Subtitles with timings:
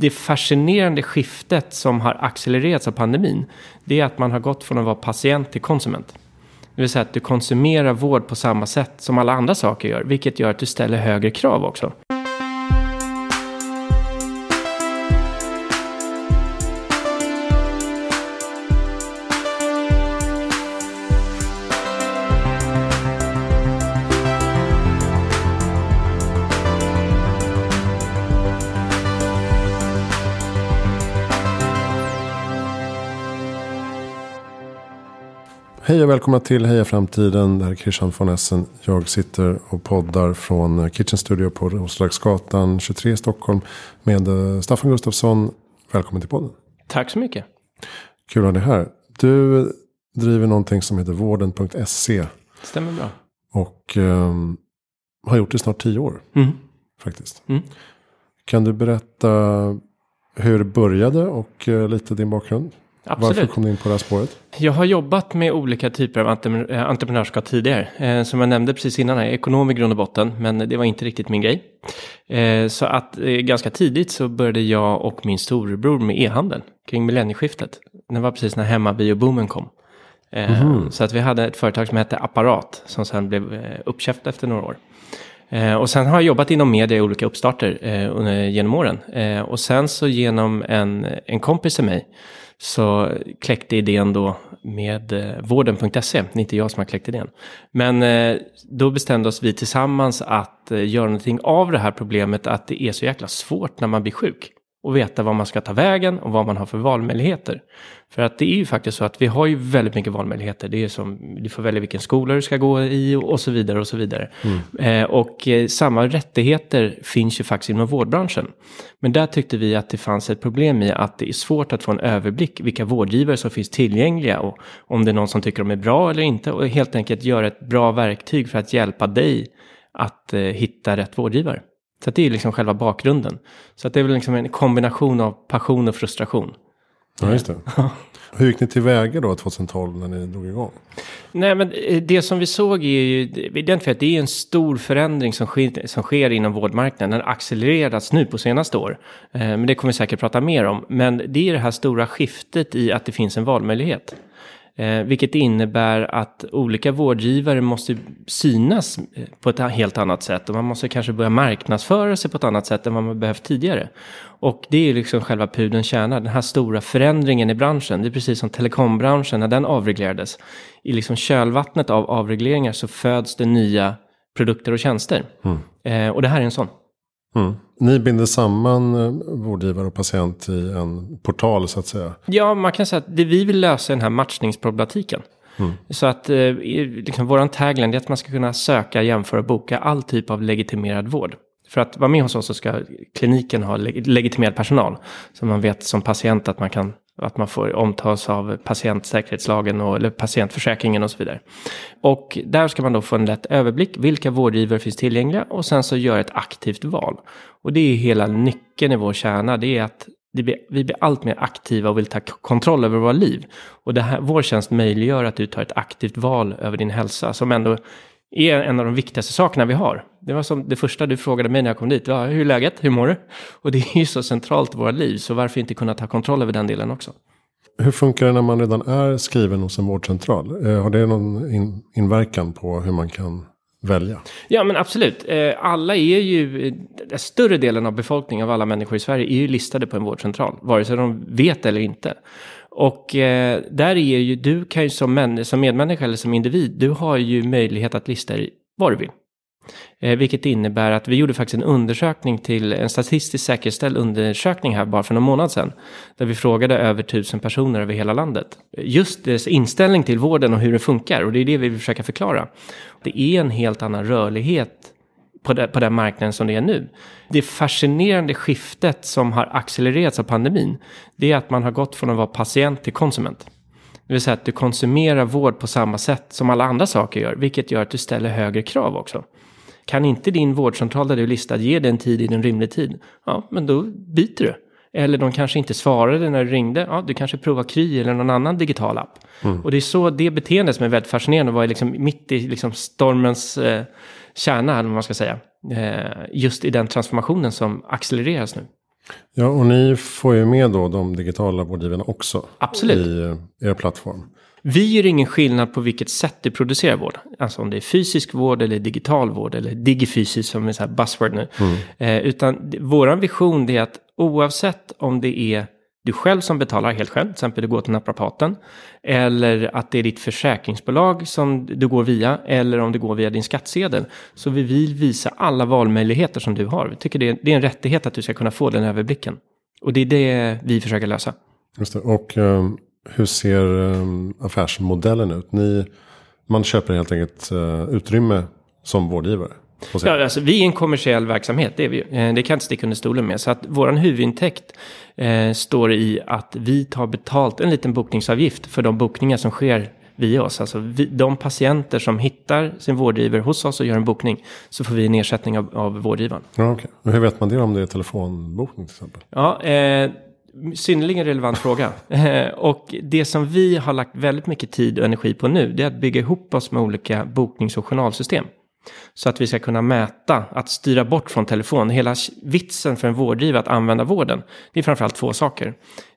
[0.00, 3.46] Det fascinerande skiftet som har accelererats av pandemin,
[3.84, 6.14] det är att man har gått från att vara patient till konsument.
[6.74, 10.04] Det vill säga att du konsumerar vård på samma sätt som alla andra saker gör,
[10.04, 11.92] vilket gör att du ställer högre krav också.
[36.08, 37.58] Och välkomna till Heja Framtiden.
[37.58, 38.66] Det här är Christian von Essen.
[38.82, 43.60] Jag sitter och poddar från Kitchen Studio på Roslagsgatan 23 i Stockholm.
[44.02, 45.54] Med eh, Staffan Gustafsson.
[45.92, 46.50] Välkommen till podden.
[46.86, 47.44] Tack så mycket.
[48.28, 48.88] Kul att ha dig här.
[49.18, 49.64] Du
[50.14, 52.26] driver någonting som heter vården.se.
[52.62, 53.10] Stämmer bra.
[53.52, 54.56] Och um,
[55.26, 56.22] har gjort det i snart tio år.
[56.34, 56.50] Mm.
[57.00, 57.42] Faktiskt.
[57.46, 57.62] Mm.
[58.44, 59.28] Kan du berätta
[60.34, 62.72] hur det började och uh, lite din bakgrund?
[63.08, 63.36] Absolut.
[63.36, 64.38] Varför kom du in på det här spåret?
[64.56, 66.28] Jag har jobbat med olika typer av
[66.70, 67.88] eh, entreprenörskap tidigare.
[67.96, 70.76] Eh, som jag nämnde precis innan, jag är ekonom i grund och botten, men det
[70.76, 71.62] var inte riktigt min grej.
[72.26, 77.78] Eh, så att ganska tidigt så började jag och min storebror med e-handel kring millennieskiftet.
[78.08, 79.68] Det var precis när hemmabioboomen kom.
[80.30, 80.90] Mm.
[80.90, 84.62] Så att vi hade ett företag som hette Apparat som sen blev uppköpt efter några
[84.62, 84.76] år.
[85.80, 87.78] och sen har jag jobbat inom media i olika uppstarter
[88.48, 88.98] genom åren.
[89.42, 92.06] och sen så genom en, en kompis till mig
[92.60, 96.22] så kläckte idén då med eh, vården.se.
[96.22, 97.28] Det är inte jag som har kläckt idén.
[97.70, 98.36] Men eh,
[98.70, 102.82] då bestämde oss vi tillsammans att eh, göra någonting av det här problemet att det
[102.82, 106.18] är så jäkla svårt när man blir sjuk och veta vad man ska ta vägen
[106.18, 107.62] och vad man har för valmöjligheter.
[108.10, 110.68] För att det är ju faktiskt så att vi har ju väldigt mycket valmöjligheter.
[110.68, 113.80] Det är som, du får välja vilken skola du ska gå i och så vidare
[113.80, 114.30] och så vidare.
[114.44, 115.02] Mm.
[115.02, 118.46] Eh, och eh, samma rättigheter finns ju faktiskt inom vårdbranschen.
[119.00, 121.82] Men där tyckte vi att det fanns ett problem i att det är svårt att
[121.82, 125.58] få en överblick vilka vårdgivare som finns tillgängliga och om det är någon som tycker
[125.58, 129.06] de är bra eller inte och helt enkelt göra ett bra verktyg för att hjälpa
[129.06, 129.46] dig
[129.92, 131.62] att eh, hitta rätt vårdgivare.
[132.04, 133.38] Så det är liksom själva bakgrunden.
[133.76, 136.54] Så det är väl liksom en kombination av passion och frustration.
[137.20, 137.56] Ja, just det.
[138.36, 140.70] Hur gick ni tillväga då 2012 när ni drog igång?
[141.32, 143.20] Nej, men eh, det som vi såg är ju,
[143.54, 147.10] identifierat att det är en stor förändring som sker, som sker inom vårdmarknaden.
[147.10, 148.98] Den har accelererats nu på senaste år.
[149.32, 150.84] Eh, men det kommer vi säkert prata mer om.
[150.88, 154.14] Men det är det här stora skiftet i att det finns en valmöjlighet.
[154.78, 157.96] Eh, vilket innebär att olika vårdgivare måste
[158.26, 160.48] synas eh, på ett helt annat sätt.
[160.48, 163.42] Och man måste kanske börja marknadsföra sig på ett annat sätt än vad man behövt
[163.42, 163.88] tidigare.
[164.40, 166.20] Och det är liksom själva pudelns kärna.
[166.20, 168.02] Den här stora förändringen i branschen.
[168.02, 170.38] Det är precis som telekombranschen när den avreglerades.
[170.82, 173.94] I liksom kölvattnet av avregleringar så föds det nya
[174.36, 175.24] produkter och tjänster.
[175.44, 175.58] Mm.
[175.84, 176.68] Eh, och det här är en sån.
[177.36, 177.54] Mm.
[177.80, 182.12] Ni binder samman eh, vårdgivare och patient i en portal så att säga.
[182.26, 185.22] Ja, man kan säga att det vi vill lösa är den här matchningsproblematiken.
[185.58, 185.72] Mm.
[185.90, 189.78] Så att eh, liksom, våran tagline är att man ska kunna söka, jämföra och boka
[189.78, 191.36] all typ av legitimerad vård.
[191.68, 192.74] För att vara med hos oss så ska
[193.18, 194.96] kliniken ha legitimerad personal.
[195.32, 199.96] Så man vet som patient att man kan att man får omtas av patientsäkerhetslagen och,
[199.96, 201.40] eller patientförsäkringen och så vidare.
[202.02, 203.96] Och där ska man då få en lätt överblick.
[203.98, 205.42] Vilka vårdgivare finns tillgängliga?
[205.42, 207.16] Och sen så göra ett aktivt val.
[207.62, 209.56] Och det är hela nyckeln i vår kärna.
[209.56, 212.98] Det är att det blir, vi blir allt mer aktiva och vill ta kontroll över
[212.98, 213.46] våra liv.
[213.84, 217.32] Och det här, vår tjänst möjliggör att du tar ett aktivt val över din hälsa.
[217.32, 217.76] Som ändå
[218.30, 220.04] är en av de viktigaste sakerna vi har.
[220.28, 222.08] Det var som det första du frågade mig när jag kom dit.
[222.08, 222.74] Ja, hur är läget?
[222.80, 223.16] Hur mår du?
[223.62, 225.16] Och det är ju så centralt i våra liv.
[225.16, 227.12] Så varför inte kunna ta kontroll över den delen också?
[227.78, 230.66] Hur funkar det när man redan är skriven hos en vårdcentral?
[230.66, 233.46] Eh, har det någon in, inverkan på hur man kan
[233.82, 234.20] välja?
[234.48, 235.24] Ja, men absolut.
[235.28, 236.70] Eh, alla är ju,
[237.08, 240.04] den större delen av befolkningen av alla människor i Sverige är ju listade på en
[240.04, 240.58] vårdcentral.
[240.62, 242.14] Vare sig de vet eller inte.
[242.70, 246.70] Och eh, där är ju, du kan ju som, män, som medmänniska eller som individ,
[246.70, 249.10] du har ju möjlighet att lista dig var du vill.
[250.00, 254.84] Eh, vilket innebär att vi gjorde faktiskt en undersökning till en statistiskt säkerställd undersökning här
[254.84, 255.72] bara för någon månad sedan.
[256.16, 258.46] Där vi frågade över tusen personer över hela landet.
[258.78, 261.78] Just deras inställning till vården och hur det funkar och det är det vi vill
[261.78, 262.48] försöka förklara.
[263.02, 264.72] Det är en helt annan rörlighet
[265.42, 266.88] på, det, på den marknaden som det är nu.
[267.28, 270.78] Det fascinerande skiftet som har accelererats av pandemin,
[271.16, 273.46] det är att man har gått från att vara patient till konsument.
[274.06, 277.34] Det vill säga att du konsumerar vård på samma sätt som alla andra saker gör,
[277.34, 279.24] vilket gör att du ställer högre krav också.
[279.88, 282.70] Kan inte din vårdcentral där du är listad ge dig en tid i en rimlig
[282.70, 284.54] tid, ja, men då byter du.
[284.92, 288.30] Eller de kanske inte svarade när du ringde, ja, du kanske provar Kry eller någon
[288.30, 289.18] annan digital app.
[289.44, 289.60] Mm.
[289.60, 292.72] Och det är så det beteendet som är väldigt fascinerande var liksom mitt i liksom
[292.72, 293.84] stormens eh,
[294.34, 295.38] kärna, eller vad man ska säga.
[295.72, 298.62] Eh, just i den transformationen som accelereras nu.
[299.34, 302.46] Ja, och ni får ju med då de digitala vårdgivarna också.
[302.58, 303.06] Absolut.
[303.06, 304.24] I eh, er plattform.
[304.62, 307.18] Vi gör ingen skillnad på vilket sätt du producerar vård.
[307.38, 310.90] Alltså om det är fysisk vård eller digital vård eller digifysisk som är så här
[310.90, 311.48] buzzword nu.
[311.60, 311.76] Mm.
[311.98, 315.66] Eh, utan vår vision är att oavsett om det är
[316.04, 318.56] du själv som betalar helt själv, till exempel du går till naprapaten,
[319.02, 323.30] eller att det är ditt försäkringsbolag som du går via, eller om du går via
[323.30, 324.04] din skattsedel,
[324.34, 326.88] så vi vill visa alla valmöjligheter som du har.
[326.88, 329.36] Vi tycker det är, det är en rättighet att du ska kunna få den överblicken.
[329.80, 331.34] Och det är det vi försöker lösa.
[331.78, 331.98] Just det.
[331.98, 332.78] Och um,
[333.08, 335.52] hur ser um, affärsmodellen ut?
[335.52, 335.84] Ni,
[336.46, 338.42] man köper helt enkelt uh, utrymme
[338.82, 339.52] som vårdgivare.
[340.04, 342.64] Ja, alltså, vi är en kommersiell verksamhet, det är vi eh, Det kan jag inte
[342.64, 343.40] sticka under stolen med.
[343.40, 344.72] Så att vår huvudintäkt
[345.16, 349.90] eh, står i att vi tar betalt en liten bokningsavgift för de bokningar som sker
[350.16, 350.60] via oss.
[350.60, 354.84] Alltså vi, de patienter som hittar sin vårdgivare hos oss och gör en bokning så
[354.84, 356.42] får vi en ersättning av, av vårdgivaren.
[356.54, 356.86] Ja, okay.
[357.02, 359.22] Och hur vet man det om det är telefonbokning till exempel?
[359.30, 360.10] Ja, eh,
[360.74, 361.92] synnerligen relevant fråga.
[362.08, 365.82] Eh, och det som vi har lagt väldigt mycket tid och energi på nu det
[365.82, 368.44] är att bygga ihop oss med olika boknings och journalsystem.
[369.14, 371.90] Så att vi ska kunna mäta, att styra bort från telefon.
[371.90, 374.42] Hela vitsen för en vårdgivare att använda vården,
[374.72, 375.74] det är framförallt två saker.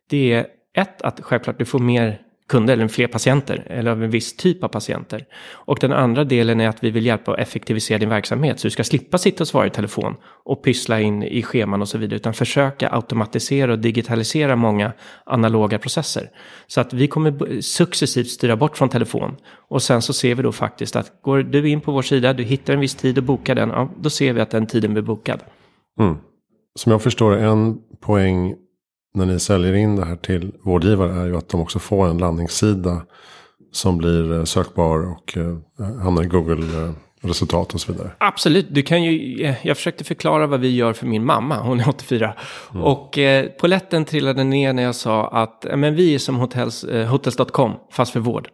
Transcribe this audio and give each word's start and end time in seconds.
Det 0.10 0.34
är 0.34 0.48
ett, 0.74 1.02
att 1.02 1.20
självklart 1.22 1.60
du 1.60 1.66
får 1.66 1.80
mer 1.80 2.22
kunder 2.52 2.74
eller 2.74 2.88
fler 2.88 3.08
patienter 3.08 3.64
eller 3.68 3.92
av 3.92 4.04
en 4.04 4.10
viss 4.10 4.36
typ 4.36 4.64
av 4.64 4.68
patienter. 4.68 5.26
Och 5.52 5.78
den 5.82 5.94
andra 5.94 6.24
delen 6.24 6.60
är 6.60 6.70
att 6.70 6.84
vi 6.84 6.90
vill 6.90 7.06
hjälpa 7.06 7.32
att 7.32 7.40
effektivisera 7.40 7.98
din 7.98 8.10
verksamhet 8.10 8.60
så 8.60 8.68
du 8.68 8.72
ska 8.72 8.84
slippa 8.84 9.18
sitta 9.18 9.44
och 9.44 9.48
svara 9.48 9.68
i 9.68 9.70
telefon 9.70 10.16
och 10.24 10.64
pyssla 10.64 11.02
in 11.02 11.24
i 11.24 11.44
scheman 11.44 11.82
och 11.82 11.88
så 11.88 11.98
vidare 11.98 12.16
utan 12.16 12.34
försöka 12.34 12.90
automatisera 12.90 13.72
och 13.72 13.80
digitalisera 13.80 14.56
många 14.56 14.92
analoga 15.26 15.80
processer. 15.80 16.30
Så 16.68 16.82
att 16.82 16.94
vi 16.94 17.08
kommer 17.08 17.62
successivt 17.62 18.28
styra 18.28 18.56
bort 18.56 18.78
från 18.78 18.90
telefon 18.90 19.36
och 19.70 19.84
sen 19.84 20.02
så 20.02 20.14
ser 20.14 20.36
vi 20.36 20.44
då 20.44 20.52
faktiskt 20.52 20.96
att 20.96 21.22
går 21.22 21.40
du 21.44 21.70
in 21.70 21.82
på 21.82 21.92
vår 21.92 22.02
sida, 22.02 22.34
du 22.34 22.44
hittar 22.44 22.74
en 22.74 22.80
viss 22.80 22.96
tid 22.96 23.18
och 23.18 23.24
bokar 23.24 23.56
den, 23.56 23.70
ja, 23.70 23.90
då 24.02 24.10
ser 24.10 24.34
vi 24.34 24.42
att 24.42 24.52
den 24.52 24.68
tiden 24.68 24.94
blir 24.94 25.04
bokad. 25.04 25.40
Mm. 26.00 26.18
Som 26.76 26.92
jag 26.92 27.02
förstår 27.02 27.38
en 27.38 27.78
poäng 28.02 28.56
när 29.14 29.26
ni 29.26 29.40
säljer 29.40 29.74
in 29.74 29.96
det 29.96 30.06
här 30.06 30.16
till 30.16 30.52
vårdgivare 30.64 31.22
är 31.22 31.26
ju 31.26 31.38
att 31.38 31.50
de 31.50 31.62
också 31.62 31.80
får 31.80 32.08
en 32.08 32.18
landningssida 32.18 33.02
som 33.72 33.98
blir 33.98 34.34
eh, 34.34 34.44
sökbar 34.44 35.12
och 35.12 35.38
eh, 35.38 35.58
hamnar 36.04 36.24
i 36.24 36.28
Google 36.28 36.94
resultat 37.22 37.74
och 37.74 37.82
så 37.82 37.92
vidare. 37.92 38.12
Absolut, 38.18 38.68
du 38.70 38.82
kan 38.82 39.04
ju, 39.04 39.44
eh, 39.44 39.56
jag 39.64 39.78
försökte 39.78 40.04
förklara 40.04 40.48
vad 40.48 40.60
vi 40.60 40.76
gör 40.76 40.94
för 40.94 41.06
min 41.06 41.26
mamma, 41.26 41.60
hon 41.60 41.80
är 41.80 41.90
84. 41.90 42.34
Mm. 42.72 42.84
Och 42.84 43.18
eh, 43.18 43.46
poletten 43.46 44.06
trillade 44.06 44.44
ner 44.44 44.74
när 44.74 44.84
jag 44.84 44.96
sa 44.96 45.28
att 45.28 45.66
men 45.76 45.96
vi 45.96 46.16
är 46.16 46.20
som 46.20 46.36
hotels, 46.36 46.84
eh, 46.84 47.08
hotels.com, 47.08 47.74
fast 47.92 48.14
för 48.14 48.20
vård. 48.20 48.50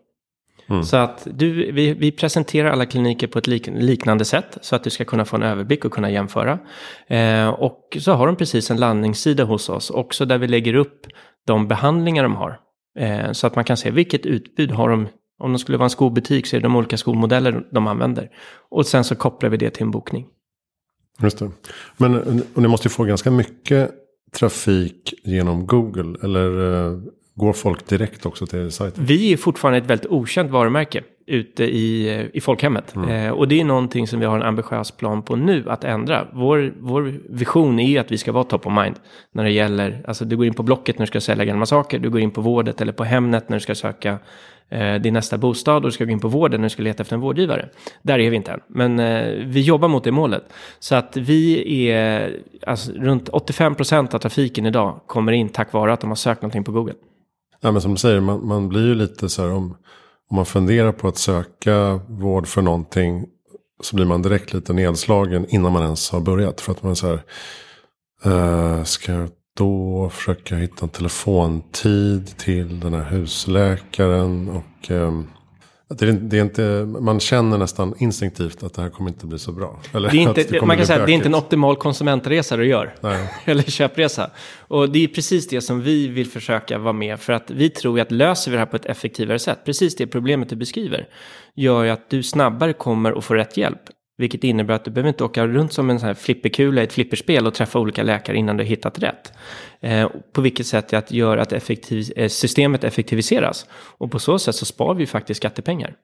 Mm. 0.70 0.84
Så 0.84 0.98
att 0.98 1.28
du, 1.32 1.72
vi, 1.72 1.94
vi, 1.94 2.12
presenterar 2.12 2.72
alla 2.72 2.86
kliniker 2.86 3.28
på 3.28 3.40
ett 3.40 3.48
lik, 3.48 3.68
liknande 3.68 4.26
sätt 4.26 4.58
så 4.62 4.76
att 4.76 4.84
du 4.84 4.90
ska 4.90 5.06
kunna 5.06 5.26
få 5.26 5.36
en 5.36 5.44
överblick 5.44 5.86
och 5.86 5.94
kunna 5.94 6.12
jämföra. 6.12 6.60
Eh, 7.08 7.48
och 7.48 7.98
så 8.00 8.12
har 8.12 8.28
de 8.28 8.36
precis 8.36 8.72
en 8.72 8.78
landningssida 8.78 9.44
hos 9.44 9.70
oss 9.70 9.90
också 9.90 10.26
där 10.26 10.38
vi 10.38 10.48
lägger 10.48 10.74
upp 10.74 11.08
de 11.48 11.68
behandlingar 11.68 12.24
de 12.24 12.36
har. 12.36 12.60
Eh, 13.00 13.32
så 13.32 13.48
att 13.48 13.56
man 13.56 13.64
kan 13.64 13.78
se 13.78 13.92
vilket 13.92 14.26
utbud 14.26 14.72
har 14.72 14.90
de. 14.90 15.08
Om 15.40 15.52
de 15.52 15.60
skulle 15.60 15.78
vara 15.78 15.86
en 15.86 15.90
skobutik 15.90 16.48
så 16.48 16.56
är 16.56 16.60
det 16.60 16.66
de 16.66 16.76
olika 16.76 16.98
skomodeller 16.98 17.68
de 17.72 17.88
använder. 17.88 18.30
Och 18.70 18.86
sen 18.86 19.04
så 19.04 19.16
kopplar 19.16 19.50
vi 19.50 19.58
det 19.58 19.70
till 19.70 19.84
en 19.84 19.92
bokning. 19.92 20.28
Just 21.22 21.40
det. 21.40 21.52
Men 21.98 22.16
och 22.56 22.62
ni 22.62 22.68
måste 22.68 22.88
ju 22.88 22.90
få 22.90 23.04
ganska 23.04 23.32
mycket 23.32 23.92
trafik 24.40 25.14
genom 25.24 25.68
Google. 25.68 26.18
Eller 26.24 26.74
eh, 26.74 27.00
Går 27.38 27.54
folk 27.54 27.88
direkt 27.88 28.26
också 28.26 28.46
till 28.46 28.72
sajten? 28.72 29.06
Vi 29.06 29.34
är 29.34 29.38
fortfarande 29.38 29.78
ett 29.78 29.86
väldigt 29.86 30.12
okänt 30.12 30.52
varumärke 30.52 31.04
ute 31.28 31.64
i, 31.64 32.30
i 32.34 32.42
folkhemmet. 32.42 32.96
Mm. 32.96 33.10
Eh, 33.10 33.32
och 33.32 33.48
det 33.48 33.60
är 33.60 33.64
någonting 33.64 34.08
som 34.08 34.20
vi 34.20 34.26
har 34.26 34.36
en 34.36 34.44
ambitiös 34.44 34.92
plan 34.92 35.22
på 35.22 35.36
nu 35.36 35.70
att 35.70 35.84
ändra. 35.84 36.28
Vår, 36.34 36.74
vår 36.80 37.14
vision 37.30 37.80
är 37.80 38.00
att 38.00 38.12
vi 38.12 38.18
ska 38.18 38.32
vara 38.32 38.44
top 38.44 38.68
of 38.68 38.74
mind 38.74 38.96
när 39.32 39.44
det 39.44 39.52
gäller, 39.52 40.04
alltså 40.08 40.26
du 40.26 40.38
går 40.38 40.46
in 40.46 40.54
på 40.54 40.64
Blocket 40.64 41.00
när 41.00 41.06
du 41.06 41.08
ska 41.08 41.22
sälja 41.22 41.46
gamla 41.46 41.66
saker, 41.66 42.00
du 42.00 42.10
går 42.10 42.22
in 42.22 42.32
på 42.32 42.42
Vårdet 42.42 42.82
eller 42.82 42.94
på 42.94 43.04
Hemnet 43.04 43.50
när 43.50 43.58
du 43.58 43.62
ska 43.62 43.76
söka 43.76 44.20
eh, 44.70 44.96
din 44.96 45.14
nästa 45.14 45.38
bostad 45.38 45.76
och 45.76 45.82
du 45.82 45.92
ska 45.92 46.06
gå 46.06 46.12
in 46.12 46.20
på 46.20 46.28
vården 46.28 46.62
när 46.62 46.66
du 46.66 46.70
ska 46.70 46.84
leta 46.84 47.04
efter 47.04 47.16
en 47.16 47.22
vårdgivare. 47.22 47.70
Där 48.02 48.20
är 48.20 48.30
vi 48.30 48.36
inte 48.36 48.52
än, 48.52 48.62
men 48.68 49.00
eh, 49.00 49.46
vi 49.46 49.62
jobbar 49.62 49.88
mot 49.88 50.04
det 50.04 50.12
målet. 50.12 50.44
Så 50.80 50.96
att 50.96 51.18
vi 51.18 51.86
är, 51.90 52.36
alltså 52.68 52.92
runt 52.92 53.30
85% 53.30 54.16
av 54.16 54.20
trafiken 54.20 54.66
idag 54.66 55.00
kommer 55.08 55.32
in 55.32 55.50
tack 55.50 55.74
vare 55.74 55.94
att 55.94 56.02
de 56.02 56.10
har 56.10 56.16
sökt 56.16 56.42
någonting 56.42 56.64
på 56.64 56.72
Google. 56.72 56.94
Ja, 57.62 57.72
men 57.72 57.82
som 57.82 57.92
du 57.92 57.98
säger, 57.98 58.20
man, 58.20 58.48
man 58.48 58.70
blir 58.70 58.86
ju 58.86 58.96
lite 58.96 59.30
så 59.30 59.42
här 59.42 59.52
om, 59.52 59.78
om 60.30 60.36
man 60.36 60.46
funderar 60.46 60.92
på 60.92 61.08
att 61.08 61.18
söka 61.18 62.00
vård 62.08 62.48
för 62.48 62.62
någonting. 62.62 63.26
Så 63.82 63.96
blir 63.96 64.06
man 64.06 64.22
direkt 64.22 64.54
lite 64.54 64.74
nedslagen 64.74 65.46
innan 65.50 65.72
man 65.72 65.84
ens 65.84 66.12
har 66.12 66.20
börjat. 66.20 66.62
För 66.62 66.72
att 66.72 66.84
man 66.84 66.92
är 66.92 66.96
så 66.96 67.08
här, 67.08 67.24
uh, 68.26 68.84
ska 68.84 69.12
jag 69.12 69.30
då 69.58 70.10
försöka 70.10 70.56
hitta 70.56 70.86
en 70.86 70.90
telefontid 70.90 72.38
till 72.38 72.80
den 72.80 72.94
här 72.94 73.04
husläkaren. 73.04 74.50
Och 74.50 74.92
um, 74.92 75.28
det 75.90 76.06
är, 76.06 76.12
det 76.12 76.38
är, 76.38 76.42
inte, 76.42 76.86
man 77.00 77.20
känner 77.20 77.58
nästan 77.58 77.94
instinktivt 77.98 78.64
att 78.64 78.74
det 78.74 78.82
här 78.82 78.90
kommer 78.90 79.10
inte 79.10 79.26
bli 79.26 79.40
så 79.40 79.52
bra. 79.52 79.80
Eller 79.94 80.10
det 80.10 80.18
är 80.18 80.22
inte, 80.22 80.44
det 80.44 80.62
man 80.62 80.78
kan 80.78 80.86
säga 80.86 81.00
att 81.00 81.06
det 81.06 81.12
är 81.12 81.14
inte 81.14 81.28
en 81.28 81.36
optimal 81.36 81.76
konsumentresa 81.76 82.58
du 82.58 82.66
gör. 82.66 82.96
Eller 83.46 83.64
köpresa. 83.64 84.32
Och 84.60 84.90
det 84.90 85.04
är 85.04 85.08
precis 85.08 85.48
det 85.48 85.62
som 85.62 85.82
vi 85.82 86.08
vill 86.08 86.28
försöka 86.28 86.78
vara 86.78 86.94
med. 86.94 87.20
För 87.20 87.34
att 87.34 87.52
vi 87.52 87.70
tror 87.70 88.00
att 88.00 88.12
löser 88.12 88.52
vi 88.52 88.56
det 88.56 88.60
här 88.60 88.66
på 88.66 88.76
ett 88.76 88.86
effektivare 88.86 89.40
sätt. 89.40 89.60
Precis 89.66 89.96
det 89.96 90.08
problemet 90.08 90.50
du 90.50 90.56
beskriver. 90.56 91.08
Gör 91.56 91.84
ju 91.84 91.90
att 91.90 92.10
du 92.10 92.24
snabbare 92.24 92.74
kommer 92.74 93.18
att 93.18 93.26
få 93.26 93.34
rätt 93.34 93.58
hjälp. 93.58 93.82
Vilket 94.18 94.44
innebär 94.44 94.74
att 94.74 94.86
du 94.86 94.92
behöver 94.92 95.10
inte 95.10 95.24
åka 95.24 95.48
runt 95.48 95.74
som 95.74 95.90
en 95.90 96.00
sån 96.00 96.08
här 96.08 96.14
flipperkula 96.14 96.82
i 96.82 96.84
ett 96.84 96.94
flipperspel 96.94 97.48
och 97.48 97.54
träffa 97.54 97.80
olika 97.80 98.04
läkare 98.04 98.38
innan 98.38 98.58
du 98.58 98.64
har 98.64 98.70
hittat 98.70 99.00
rätt. 99.00 99.34
Eh, 99.80 100.10
på 100.34 100.42
vilket 100.42 100.68
sätt 100.68 100.88
det 100.88 100.98
att 100.98 101.12
att 101.38 101.52
effektiv, 101.52 102.12
eh, 102.16 102.30
systemet 102.30 102.84
effektiviseras. 102.84 103.66
Och 103.72 104.12
på 104.12 104.20
så 104.20 104.40
sätt 104.40 104.56
så 104.56 104.66
sparar 104.66 104.96
vi 104.96 105.06
faktiskt 105.06 105.38
skattepengar. 105.38 105.96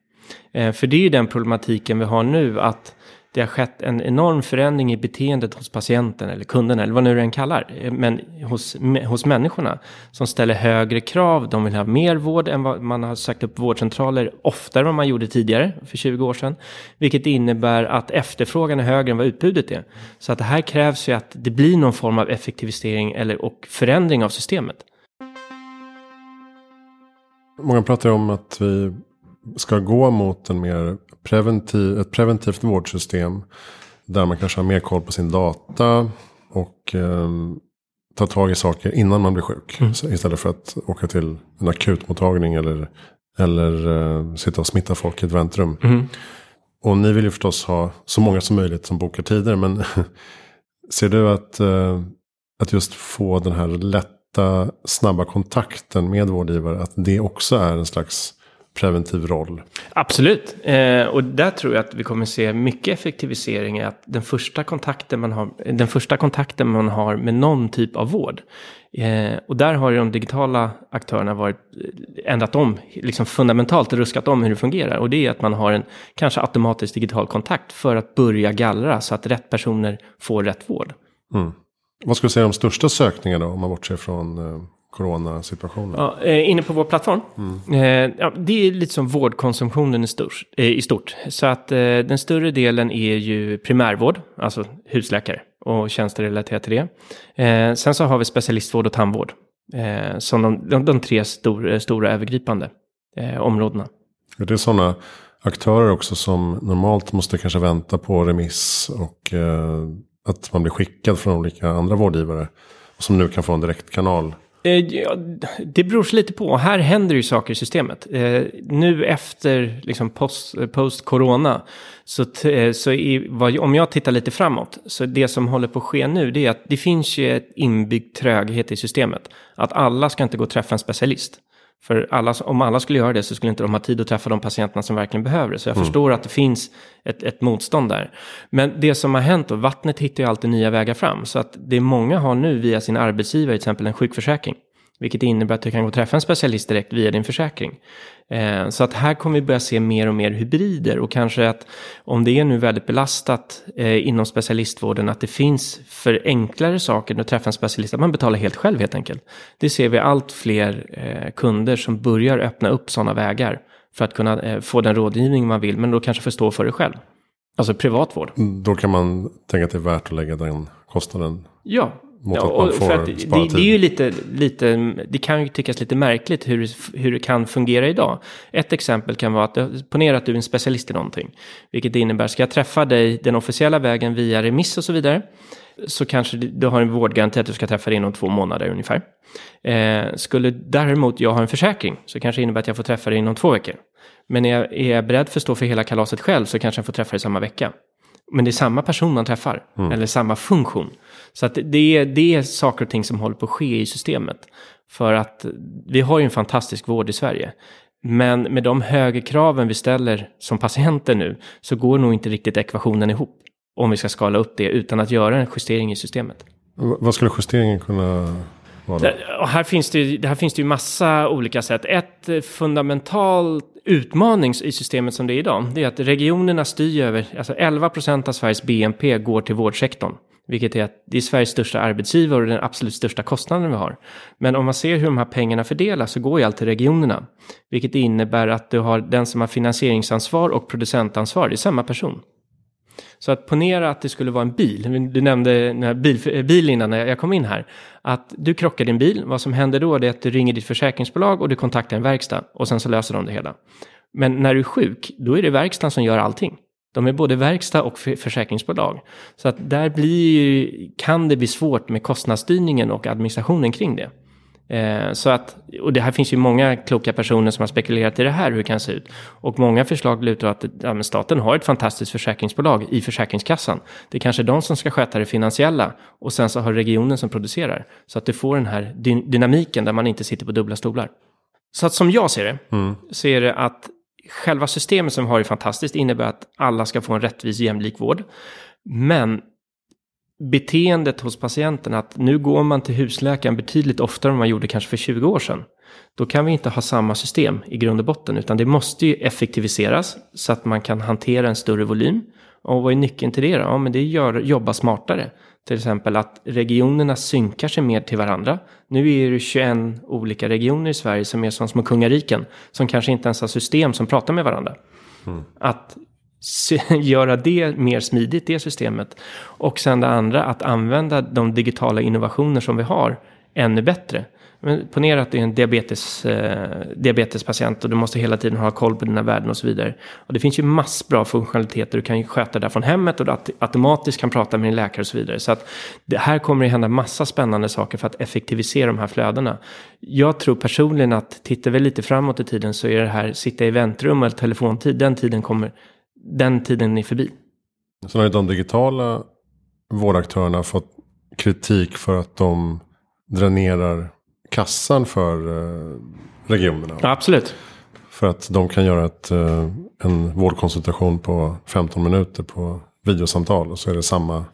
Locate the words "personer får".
79.50-80.44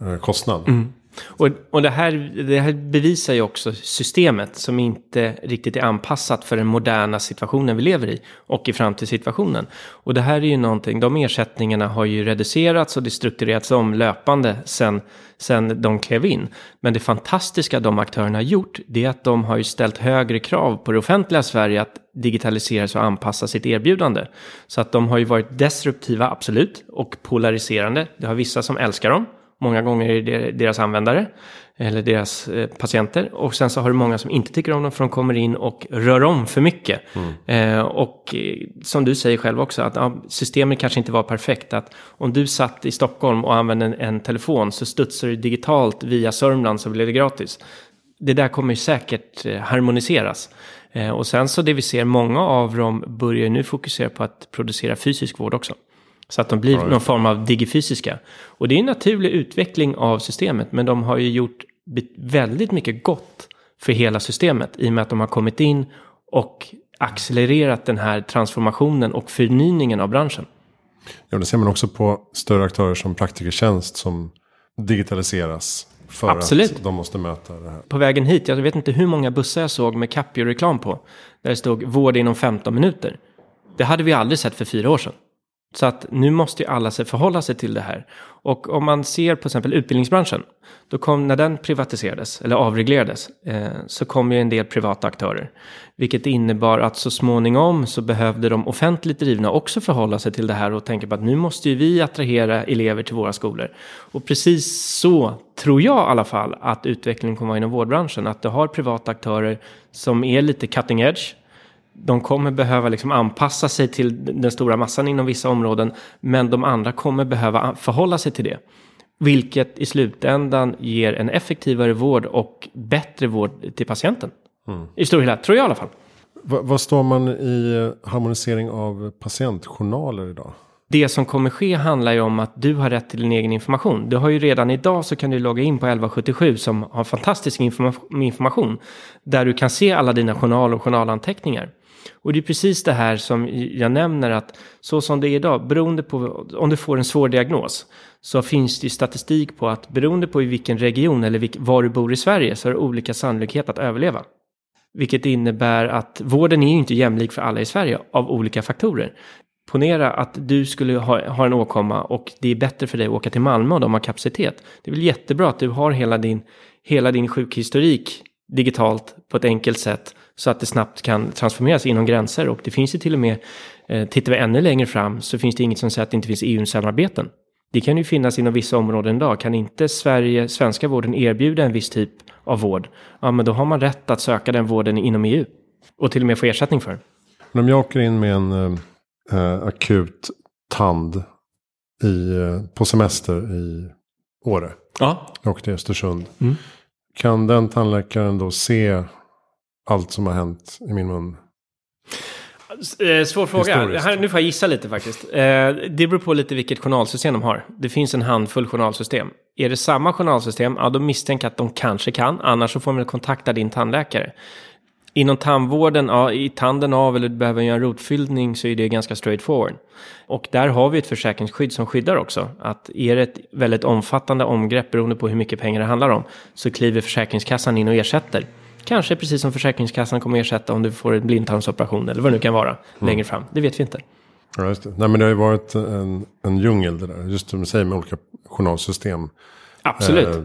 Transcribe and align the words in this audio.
eh, 0.00 0.16
kostnad. 0.16 0.68
Mm. 0.68 0.92
Och, 1.26 1.48
och 1.70 1.82
det, 1.82 1.90
här, 1.90 2.12
det 2.48 2.60
här 2.60 2.72
bevisar 2.72 3.34
ju 3.34 3.40
också 3.40 3.72
systemet 3.72 4.56
som 4.56 4.78
inte 4.78 5.34
riktigt 5.42 5.76
är 5.76 5.82
anpassat 5.82 6.44
för 6.44 6.56
den 6.56 6.66
moderna 6.66 7.18
situationen 7.18 7.76
vi 7.76 7.82
lever 7.82 8.06
i 8.06 8.22
och 8.46 8.68
i 8.68 8.72
framtidssituationen. 8.72 9.66
Och 9.74 10.14
det 10.14 10.20
här 10.20 10.36
är 10.36 10.46
ju 10.46 10.56
någonting, 10.56 11.00
de 11.00 11.16
ersättningarna 11.16 11.88
har 11.88 12.04
ju 12.04 12.24
reducerats 12.24 12.96
och 12.96 13.02
det 13.02 13.10
strukturerats 13.10 13.70
om 13.70 13.94
löpande 13.94 14.56
sen, 14.64 15.00
sen 15.38 15.82
de 15.82 15.98
klev 15.98 16.24
in. 16.24 16.48
Men 16.80 16.92
det 16.92 17.00
fantastiska 17.00 17.80
de 17.80 17.98
aktörerna 17.98 18.38
har 18.38 18.42
gjort, 18.42 18.80
det 18.86 19.04
är 19.04 19.08
att 19.08 19.24
de 19.24 19.44
har 19.44 19.56
ju 19.56 19.64
ställt 19.64 19.98
högre 19.98 20.38
krav 20.38 20.76
på 20.76 20.92
det 20.92 20.98
offentliga 20.98 21.42
Sverige 21.42 21.82
att 21.82 21.94
digitalisera 22.14 22.88
sig 22.88 22.98
och 22.98 23.04
anpassa 23.04 23.46
sitt 23.48 23.66
erbjudande. 23.66 24.26
Så 24.66 24.80
att 24.80 24.92
de 24.92 25.08
har 25.08 25.18
ju 25.18 25.24
varit 25.24 25.58
disruptiva, 25.58 26.30
absolut, 26.30 26.84
och 26.88 27.16
polariserande. 27.22 28.08
Det 28.18 28.26
har 28.26 28.34
vissa 28.34 28.62
som 28.62 28.76
älskar 28.76 29.10
dem 29.10 29.26
Många 29.60 29.82
gånger 29.82 30.10
är 30.10 30.22
det 30.22 30.50
deras 30.50 30.78
användare 30.78 31.26
eller 31.76 32.02
deras 32.02 32.48
eh, 32.48 32.66
patienter. 32.66 33.34
Och 33.34 33.54
sen 33.54 33.70
så 33.70 33.80
har 33.80 33.88
du 33.88 33.94
många 33.94 34.18
som 34.18 34.30
inte 34.30 34.52
tycker 34.52 34.72
om 34.72 34.82
dem 34.82 34.92
för 34.92 35.04
de 35.04 35.10
kommer 35.10 35.34
in 35.34 35.56
och 35.56 35.86
rör 35.90 36.24
om 36.24 36.46
för 36.46 36.60
mycket. 36.60 37.00
Mm. 37.14 37.78
Eh, 37.78 37.80
och 37.80 38.34
eh, 38.34 38.56
som 38.82 39.04
du 39.04 39.14
säger 39.14 39.36
själv 39.36 39.60
också, 39.60 39.82
att 39.82 39.96
ja, 39.96 40.22
systemet 40.28 40.78
kanske 40.78 41.00
inte 41.00 41.12
var 41.12 41.22
perfekt. 41.22 41.72
Att 41.72 41.94
om 42.04 42.32
du 42.32 42.46
satt 42.46 42.86
i 42.86 42.90
Stockholm 42.90 43.44
och 43.44 43.54
använde 43.54 43.86
en, 43.86 43.94
en 43.94 44.20
telefon 44.20 44.72
så 44.72 44.86
studsar 44.86 45.28
du 45.28 45.36
digitalt 45.36 46.02
via 46.02 46.32
Sörmland 46.32 46.80
så 46.80 46.90
blir 46.90 47.06
det 47.06 47.12
gratis. 47.12 47.58
Det 48.18 48.32
där 48.32 48.48
kommer 48.48 48.74
säkert 48.74 49.46
eh, 49.46 49.56
harmoniseras. 49.56 50.50
Eh, 50.92 51.10
och 51.10 51.26
sen 51.26 51.48
så 51.48 51.62
det 51.62 51.72
vi 51.72 51.82
ser, 51.82 52.04
många 52.04 52.40
av 52.40 52.76
dem 52.76 53.04
börjar 53.06 53.48
nu 53.48 53.62
fokusera 53.62 54.08
på 54.08 54.22
att 54.22 54.48
producera 54.50 54.96
fysisk 54.96 55.38
vård 55.38 55.54
också. 55.54 55.74
Så 56.28 56.40
att 56.40 56.48
de 56.48 56.60
blir 56.60 56.76
någon 56.76 57.00
form 57.00 57.26
av 57.26 57.44
digifysiska. 57.44 58.18
Och 58.40 58.68
det 58.68 58.74
är 58.74 58.78
en 58.78 58.86
naturlig 58.86 59.30
utveckling 59.30 59.96
av 59.96 60.18
systemet. 60.18 60.72
Men 60.72 60.86
de 60.86 61.02
har 61.02 61.16
ju 61.16 61.30
gjort 61.30 61.64
väldigt 62.16 62.72
mycket 62.72 63.04
gott 63.04 63.48
för 63.80 63.92
hela 63.92 64.20
systemet. 64.20 64.70
I 64.76 64.88
och 64.88 64.92
med 64.92 65.02
att 65.02 65.10
de 65.10 65.20
har 65.20 65.26
kommit 65.26 65.60
in 65.60 65.86
och 66.32 66.74
accelererat 66.98 67.84
den 67.86 67.98
här 67.98 68.20
transformationen 68.20 69.12
och 69.12 69.30
förnyningen 69.30 70.00
av 70.00 70.08
branschen. 70.08 70.46
Ja, 71.28 71.38
det 71.38 71.44
ser 71.44 71.58
man 71.58 71.68
också 71.68 71.88
på 71.88 72.20
större 72.32 72.64
aktörer 72.64 72.94
som 72.94 73.14
Praktikertjänst 73.14 73.96
som 73.96 74.30
digitaliseras. 74.76 75.86
För 76.08 76.28
Absolut. 76.28 76.72
att 76.72 76.82
de 76.82 76.94
måste 76.94 77.18
möta 77.18 77.54
det 77.54 77.70
här. 77.70 77.80
På 77.88 77.98
vägen 77.98 78.26
hit, 78.26 78.48
jag 78.48 78.56
vet 78.56 78.76
inte 78.76 78.92
hur 78.92 79.06
många 79.06 79.30
bussar 79.30 79.60
jag 79.60 79.70
såg 79.70 79.96
med 79.96 80.10
Capio-reklam 80.10 80.78
på. 80.78 81.00
Där 81.42 81.50
det 81.50 81.56
stod 81.56 81.82
vård 81.82 82.16
inom 82.16 82.34
15 82.34 82.74
minuter. 82.74 83.18
Det 83.76 83.84
hade 83.84 84.02
vi 84.02 84.12
aldrig 84.12 84.38
sett 84.38 84.54
för 84.54 84.64
fyra 84.64 84.90
år 84.90 84.98
sedan. 84.98 85.12
Så 85.74 85.86
att 85.86 86.06
nu 86.10 86.30
måste 86.30 86.62
ju 86.62 86.68
alla 86.68 86.90
sig 86.90 87.04
förhålla 87.04 87.42
sig 87.42 87.54
till 87.54 87.74
det 87.74 87.80
här. 87.80 88.06
Och 88.42 88.68
om 88.68 88.84
man 88.84 89.04
ser 89.04 89.34
på 89.34 89.48
exempel 89.48 89.74
utbildningsbranschen. 89.74 90.42
Då 90.88 90.98
kom, 90.98 91.26
när 91.26 91.36
den 91.36 91.58
privatiserades, 91.58 92.42
eller 92.42 92.56
avreglerades, 92.56 93.28
eh, 93.46 93.68
så 93.86 94.04
kom 94.04 94.32
ju 94.32 94.40
en 94.40 94.48
del 94.48 94.64
privata 94.64 95.06
aktörer. 95.06 95.50
Vilket 95.96 96.26
innebar 96.26 96.78
att 96.78 96.96
så 96.96 97.10
småningom 97.10 97.86
så 97.86 98.02
behövde 98.02 98.48
de 98.48 98.68
offentligt 98.68 99.18
drivna 99.18 99.50
också 99.50 99.80
förhålla 99.80 100.18
sig 100.18 100.32
till 100.32 100.46
det 100.46 100.54
här 100.54 100.72
och 100.72 100.84
tänka 100.84 101.06
på 101.06 101.14
att 101.14 101.22
nu 101.22 101.36
måste 101.36 101.70
ju 101.70 101.74
vi 101.74 102.00
attrahera 102.00 102.64
elever 102.64 103.02
till 103.02 103.14
våra 103.14 103.32
skolor. 103.32 103.68
Och 103.86 104.26
precis 104.26 104.82
så 104.82 105.34
tror 105.58 105.82
jag 105.82 105.96
i 105.96 106.10
alla 106.10 106.24
fall 106.24 106.56
att 106.60 106.86
utvecklingen 106.86 107.36
kommer 107.36 107.48
vara 107.48 107.58
inom 107.58 107.70
vårdbranschen. 107.70 108.26
Att 108.26 108.42
du 108.42 108.48
har 108.48 108.66
privata 108.66 109.10
aktörer 109.10 109.58
som 109.92 110.24
är 110.24 110.42
lite 110.42 110.66
cutting 110.66 111.00
edge 111.00 111.34
de 112.04 112.20
kommer 112.20 112.50
behöva 112.50 112.88
liksom 112.88 113.12
anpassa 113.12 113.68
sig 113.68 113.88
till 113.88 114.40
den 114.40 114.50
stora 114.50 114.76
massan 114.76 115.08
inom 115.08 115.26
vissa 115.26 115.48
områden. 115.48 115.92
Men 116.20 116.50
de 116.50 116.64
andra 116.64 116.92
kommer 116.92 117.24
behöva 117.24 117.74
förhålla 117.74 118.18
sig 118.18 118.32
till 118.32 118.44
det. 118.44 118.58
Vilket 119.20 119.78
i 119.78 119.86
slutändan 119.86 120.76
ger 120.78 121.12
en 121.12 121.30
effektivare 121.30 121.92
vård 121.92 122.26
och 122.26 122.68
bättre 122.74 123.26
vård 123.26 123.74
till 123.76 123.86
patienten. 123.86 124.30
Mm. 124.68 124.86
I 124.96 125.06
stor 125.06 125.20
hela, 125.20 125.36
tror 125.36 125.56
jag 125.56 125.64
i 125.64 125.66
alla 125.66 125.74
fall. 125.74 125.88
V 126.42 126.56
vad 126.62 126.80
står 126.80 127.02
man 127.02 127.28
i 127.28 127.92
harmonisering 128.04 128.70
av 128.70 129.10
patientjournaler 129.10 130.30
idag? 130.30 130.52
Det 130.90 131.08
som 131.08 131.24
kommer 131.24 131.50
ske 131.50 131.74
handlar 131.74 132.12
ju 132.12 132.20
om 132.20 132.38
att 132.38 132.52
du 132.62 132.74
har 132.74 132.90
rätt 132.90 133.10
till 133.10 133.22
din 133.22 133.32
egen 133.32 133.52
information. 133.52 134.08
Du 134.08 134.16
har 134.16 134.28
ju 134.28 134.38
redan 134.38 134.70
idag 134.70 135.04
så 135.04 135.16
kan 135.16 135.30
du 135.30 135.38
logga 135.38 135.62
in 135.62 135.78
på 135.78 135.86
1177 135.86 136.56
som 136.56 136.82
har 136.82 137.04
fantastisk 137.04 137.60
information. 138.10 138.78
Där 139.24 139.44
du 139.44 139.52
kan 139.52 139.70
se 139.70 139.92
alla 139.92 140.12
dina 140.12 140.34
journal 140.34 140.74
och 140.74 140.82
journalanteckningar. 140.82 141.70
Och 142.14 142.32
det 142.32 142.38
är 142.38 142.42
precis 142.42 142.82
det 142.82 142.92
här 142.92 143.16
som 143.16 143.48
jag 143.72 143.92
nämner 143.92 144.30
att 144.30 144.58
så 144.80 145.00
som 145.00 145.20
det 145.20 145.28
är 145.28 145.36
idag, 145.36 145.66
beroende 145.66 146.02
på 146.02 146.46
om 146.58 146.70
du 146.70 146.76
får 146.76 146.98
en 146.98 147.04
svår 147.04 147.28
diagnos, 147.28 147.86
så 148.20 148.42
finns 148.42 148.80
det 148.80 148.90
statistik 148.90 149.58
på 149.58 149.68
att 149.68 149.88
beroende 149.88 150.26
på 150.26 150.42
i 150.42 150.46
vilken 150.46 150.78
region 150.78 151.24
eller 151.24 151.50
var 151.58 151.82
du 151.82 151.88
bor 151.88 152.12
i 152.12 152.16
Sverige 152.16 152.56
så 152.56 152.68
har 152.68 152.74
du 152.74 152.78
olika 152.78 153.14
sannolikhet 153.14 153.68
att 153.68 153.78
överleva. 153.78 154.24
Vilket 154.94 155.26
innebär 155.26 155.86
att 155.86 156.20
vården 156.24 156.62
är 156.62 156.72
inte 156.72 156.94
jämlik 156.94 157.32
för 157.32 157.42
alla 157.42 157.60
i 157.60 157.64
Sverige 157.64 157.98
av 158.12 158.30
olika 158.30 158.62
faktorer. 158.62 159.12
Ponera 159.70 160.10
att 160.10 160.48
du 160.48 160.66
skulle 160.66 160.98
ha, 160.98 161.28
ha 161.28 161.46
en 161.46 161.52
åkomma 161.52 162.02
och 162.02 162.32
det 162.40 162.48
är 162.48 162.54
bättre 162.54 162.86
för 162.86 162.98
dig 162.98 163.06
att 163.06 163.12
åka 163.12 163.30
till 163.30 163.40
Malmö 163.40 163.74
och 163.74 163.80
de 163.80 163.92
har 163.92 164.00
kapacitet. 164.00 164.62
Det 164.82 164.90
är 164.90 164.94
väl 164.94 165.04
jättebra 165.04 165.48
att 165.48 165.58
du 165.58 165.68
har 165.68 165.90
hela 165.90 166.18
din, 166.18 166.42
hela 166.82 167.12
din 167.12 167.28
sjukhistorik 167.28 168.22
digitalt 168.52 169.16
på 169.30 169.36
ett 169.36 169.44
enkelt 169.44 169.78
sätt 169.78 170.14
så 170.38 170.50
att 170.50 170.60
det 170.60 170.66
snabbt 170.66 171.02
kan 171.02 171.32
transformeras 171.32 171.86
inom 171.86 172.06
gränser. 172.06 172.48
Och 172.48 172.58
det 172.64 172.70
finns 172.70 172.94
ju 172.94 172.98
till 172.98 173.14
och 173.14 173.20
med, 173.20 173.38
eh, 173.88 174.08
tittar 174.08 174.32
vi 174.32 174.38
ännu 174.38 174.60
längre 174.60 174.86
fram, 174.86 175.20
så 175.20 175.38
finns 175.38 175.54
det 175.54 175.62
inget 175.62 175.78
som 175.78 175.90
säger 175.90 176.02
att 176.02 176.10
det 176.10 176.14
inte 176.14 176.28
finns 176.28 176.42
EU-samarbeten. 176.42 177.28
Det 177.72 177.80
kan 177.80 177.96
ju 177.96 178.04
finnas 178.04 178.38
inom 178.38 178.52
vissa 178.52 178.76
områden 178.76 179.16
idag. 179.16 179.40
Kan 179.40 179.54
inte 179.54 179.88
Sverige, 179.88 180.48
svenska 180.48 180.88
vården 180.88 181.14
erbjuda 181.14 181.64
en 181.64 181.72
viss 181.72 181.90
typ 181.90 182.10
av 182.44 182.60
vård? 182.60 182.88
Ja, 183.20 183.30
men 183.30 183.44
då 183.46 183.52
har 183.52 183.64
man 183.64 183.80
rätt 183.80 184.10
att 184.10 184.20
söka 184.20 184.52
den 184.52 184.66
vården 184.66 184.98
inom 184.98 185.24
EU. 185.24 185.44
Och 185.98 186.10
till 186.10 186.22
och 186.22 186.26
med 186.26 186.38
få 186.38 186.46
ersättning 186.46 186.80
för. 186.80 186.98
Men 187.52 187.64
om 187.64 187.68
jag 187.68 187.78
åker 187.78 188.00
in 188.00 188.20
med 188.20 188.34
en 188.34 188.78
äh, 189.32 189.62
akut 189.62 190.30
tand 190.70 191.22
i, 192.04 192.36
äh, 192.36 192.62
på 192.74 192.84
semester 192.84 193.54
i 193.54 193.90
Åre. 194.44 194.70
Ja. 195.00 195.34
Jag 195.42 195.50
åkte 195.50 195.64
till 195.64 195.72
Östersund. 195.72 196.24
Mm. 196.38 196.54
Kan 197.14 197.46
den 197.46 197.68
tandläkaren 197.68 198.38
då 198.38 198.50
se 198.50 199.02
allt 199.88 200.10
som 200.10 200.26
har 200.26 200.34
hänt 200.34 200.78
i 200.80 200.92
min 200.92 201.06
mun? 201.06 201.36
Eh, 203.00 203.24
svår 203.24 203.46
fråga. 203.46 203.76
Här, 203.98 204.16
nu 204.16 204.28
får 204.28 204.40
jag 204.40 204.44
gissa 204.44 204.66
lite 204.66 204.88
faktiskt. 204.88 205.24
Eh, 205.24 205.38
det 205.90 206.06
beror 206.06 206.18
på 206.18 206.34
lite 206.34 206.54
vilket 206.54 206.78
journalsystem 206.78 207.34
de 207.34 207.42
har. 207.42 207.64
Det 207.78 207.88
finns 207.88 208.14
en 208.14 208.22
handfull 208.22 208.66
journalsystem. 208.66 209.30
Är 209.56 209.68
det 209.68 209.76
samma 209.76 210.12
journalsystem, 210.12 210.76
ja 210.78 210.90
då 210.90 210.98
misstänker 210.98 211.44
jag 211.44 211.50
att 211.50 211.56
de 211.56 211.70
kanske 211.70 212.10
kan. 212.10 212.40
Annars 212.40 212.72
så 212.72 212.80
får 212.80 212.92
man 212.92 213.04
kontakta 213.04 213.52
din 213.52 213.70
tandläkare. 213.70 214.32
Inom 215.12 215.36
tandvården, 215.36 216.08
ja, 216.08 216.32
i 216.32 216.48
tanden 216.48 216.92
av 216.92 217.16
eller 217.16 217.28
du 217.28 217.36
behöver 217.36 217.62
göra 217.62 217.76
en 217.76 217.82
rotfyllning 217.82 218.56
så 218.56 218.68
är 218.68 218.76
det 218.76 218.88
ganska 218.88 219.16
straightforward. 219.16 219.74
Och 220.26 220.48
där 220.50 220.68
har 220.68 220.90
vi 220.90 220.98
ett 220.98 221.06
försäkringsskydd 221.06 221.72
som 221.72 221.86
skyddar 221.86 222.16
också. 222.16 222.48
Att 222.60 222.90
är 222.94 223.16
det 223.16 223.22
ett 223.22 223.38
väldigt 223.52 223.84
omfattande 223.84 224.44
omgrepp 224.44 224.90
beroende 224.90 225.16
på 225.16 225.28
hur 225.28 225.36
mycket 225.36 225.60
pengar 225.60 225.80
det 225.80 225.86
handlar 225.86 226.08
om 226.08 226.22
så 226.54 226.70
kliver 226.70 227.00
Försäkringskassan 227.00 227.78
in 227.78 227.88
och 227.88 227.94
ersätter. 227.94 228.46
Kanske 228.88 229.16
precis 229.16 229.42
som 229.42 229.52
Försäkringskassan 229.52 230.20
kommer 230.20 230.40
ersätta 230.40 230.72
om 230.72 230.82
du 230.82 230.92
får 230.92 231.14
en 231.14 231.26
blindtarmsoperation 231.26 232.08
eller 232.08 232.22
vad 232.22 232.32
det 232.32 232.36
nu 232.36 232.40
kan 232.40 232.54
vara 232.54 232.70
mm. 232.70 232.80
längre 233.00 233.24
fram. 233.24 233.44
Det 233.50 233.60
vet 233.60 233.78
vi 233.78 233.82
inte. 233.82 234.00
Ja, 234.56 234.64
just 234.64 234.82
det. 234.82 234.92
Nej, 234.96 235.08
men 235.08 235.18
det 235.18 235.24
har 235.24 235.30
ju 235.30 235.34
varit 235.34 235.74
en, 235.74 236.26
en 236.44 236.58
djungel 236.58 236.98
det 236.98 237.06
där. 237.06 237.28
Just 237.28 237.50
som 237.50 237.60
du 237.60 237.66
säger 237.66 237.84
med 237.84 237.98
olika 237.98 238.16
journalsystem. 238.46 239.28
Absolut. 239.82 240.36
Eh, 240.36 240.42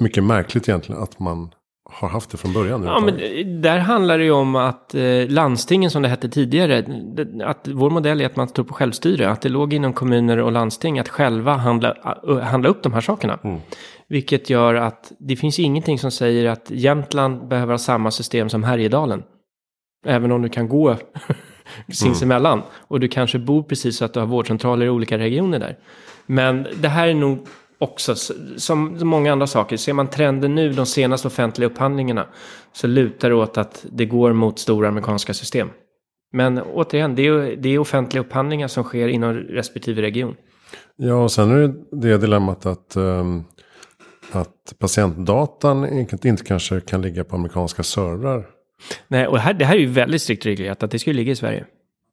mycket 0.00 0.24
märkligt 0.24 0.68
egentligen 0.68 1.02
att 1.02 1.18
man 1.18 1.50
har 1.90 2.08
haft 2.08 2.30
det 2.30 2.36
från 2.36 2.52
början. 2.52 2.82
Ja, 2.82 3.00
men 3.00 3.16
där 3.62 3.78
handlar 3.78 4.18
det 4.18 4.24
ju 4.24 4.30
om 4.30 4.56
att 4.56 4.94
eh, 4.94 5.28
landstingen 5.28 5.90
som 5.90 6.02
det 6.02 6.08
hette 6.08 6.28
tidigare, 6.28 6.84
att 7.44 7.68
vår 7.68 7.90
modell 7.90 8.20
är 8.20 8.26
att 8.26 8.36
man 8.36 8.48
står 8.48 8.64
på 8.64 8.74
självstyre, 8.74 9.30
att 9.30 9.42
det 9.42 9.48
låg 9.48 9.72
inom 9.72 9.92
kommuner 9.92 10.38
och 10.38 10.52
landsting 10.52 10.98
att 10.98 11.08
själva 11.08 11.56
handla, 11.56 12.18
uh, 12.28 12.38
handla 12.38 12.68
upp 12.68 12.82
de 12.82 12.92
här 12.92 13.00
sakerna. 13.00 13.38
Mm. 13.44 13.60
Vilket 14.08 14.50
gör 14.50 14.74
att 14.74 15.12
det 15.18 15.36
finns 15.36 15.58
ingenting 15.58 15.98
som 15.98 16.10
säger 16.10 16.48
att 16.48 16.70
Jämtland 16.70 17.48
behöver 17.48 17.72
ha 17.72 17.78
samma 17.78 18.10
system 18.10 18.48
som 18.48 18.64
Härjedalen. 18.64 19.22
Även 20.06 20.32
om 20.32 20.42
du 20.42 20.48
kan 20.48 20.68
gå 20.68 20.96
sinsemellan. 21.92 22.58
Mm. 22.58 22.70
Och 22.74 23.00
du 23.00 23.08
kanske 23.08 23.38
bor 23.38 23.62
precis 23.62 23.96
så 23.96 24.04
att 24.04 24.14
du 24.14 24.20
har 24.20 24.26
vårdcentraler 24.26 24.86
i 24.86 24.90
olika 24.90 25.18
regioner 25.18 25.58
där. 25.58 25.78
Men 26.26 26.66
det 26.80 26.88
här 26.88 27.08
är 27.08 27.14
nog 27.14 27.46
också, 27.78 28.14
som 28.56 28.98
många 29.02 29.32
andra 29.32 29.46
saker, 29.46 29.76
ser 29.76 29.92
man 29.92 30.10
trenden 30.10 30.54
nu, 30.54 30.72
de 30.72 30.86
senaste 30.86 31.28
offentliga 31.28 31.68
upphandlingarna, 31.68 32.26
så 32.72 32.86
lutar 32.86 33.28
det 33.28 33.34
åt 33.34 33.58
att 33.58 33.86
det 33.92 34.06
går 34.06 34.32
mot 34.32 34.58
stora 34.58 34.88
amerikanska 34.88 35.34
system. 35.34 35.70
Men 36.32 36.62
återigen, 36.62 37.14
det 37.14 37.26
är, 37.26 37.56
det 37.56 37.68
är 37.68 37.78
offentliga 37.78 38.20
upphandlingar 38.20 38.68
som 38.68 38.84
sker 38.84 39.08
inom 39.08 39.34
respektive 39.34 40.02
region. 40.02 40.34
Ja, 40.96 41.14
och 41.14 41.32
sen 41.32 41.50
är 41.50 41.56
det 41.56 41.74
det 41.90 42.18
dilemmat 42.18 42.66
att, 42.66 42.96
um, 42.96 43.44
att 44.32 44.74
patientdatan 44.78 46.06
inte 46.24 46.44
kanske 46.44 46.80
kan 46.80 47.02
ligga 47.02 47.24
på 47.24 47.36
amerikanska 47.36 47.82
servrar. 47.82 48.46
Nej, 49.08 49.26
och 49.26 49.38
här, 49.38 49.54
det 49.54 49.64
här 49.64 49.74
är 49.74 49.80
ju 49.80 49.86
väldigt 49.86 50.22
strikt 50.22 50.46
reglerat 50.46 50.82
att 50.82 50.90
det 50.90 50.98
ska 50.98 51.12
ligga 51.12 51.32
i 51.32 51.36
Sverige. 51.36 51.64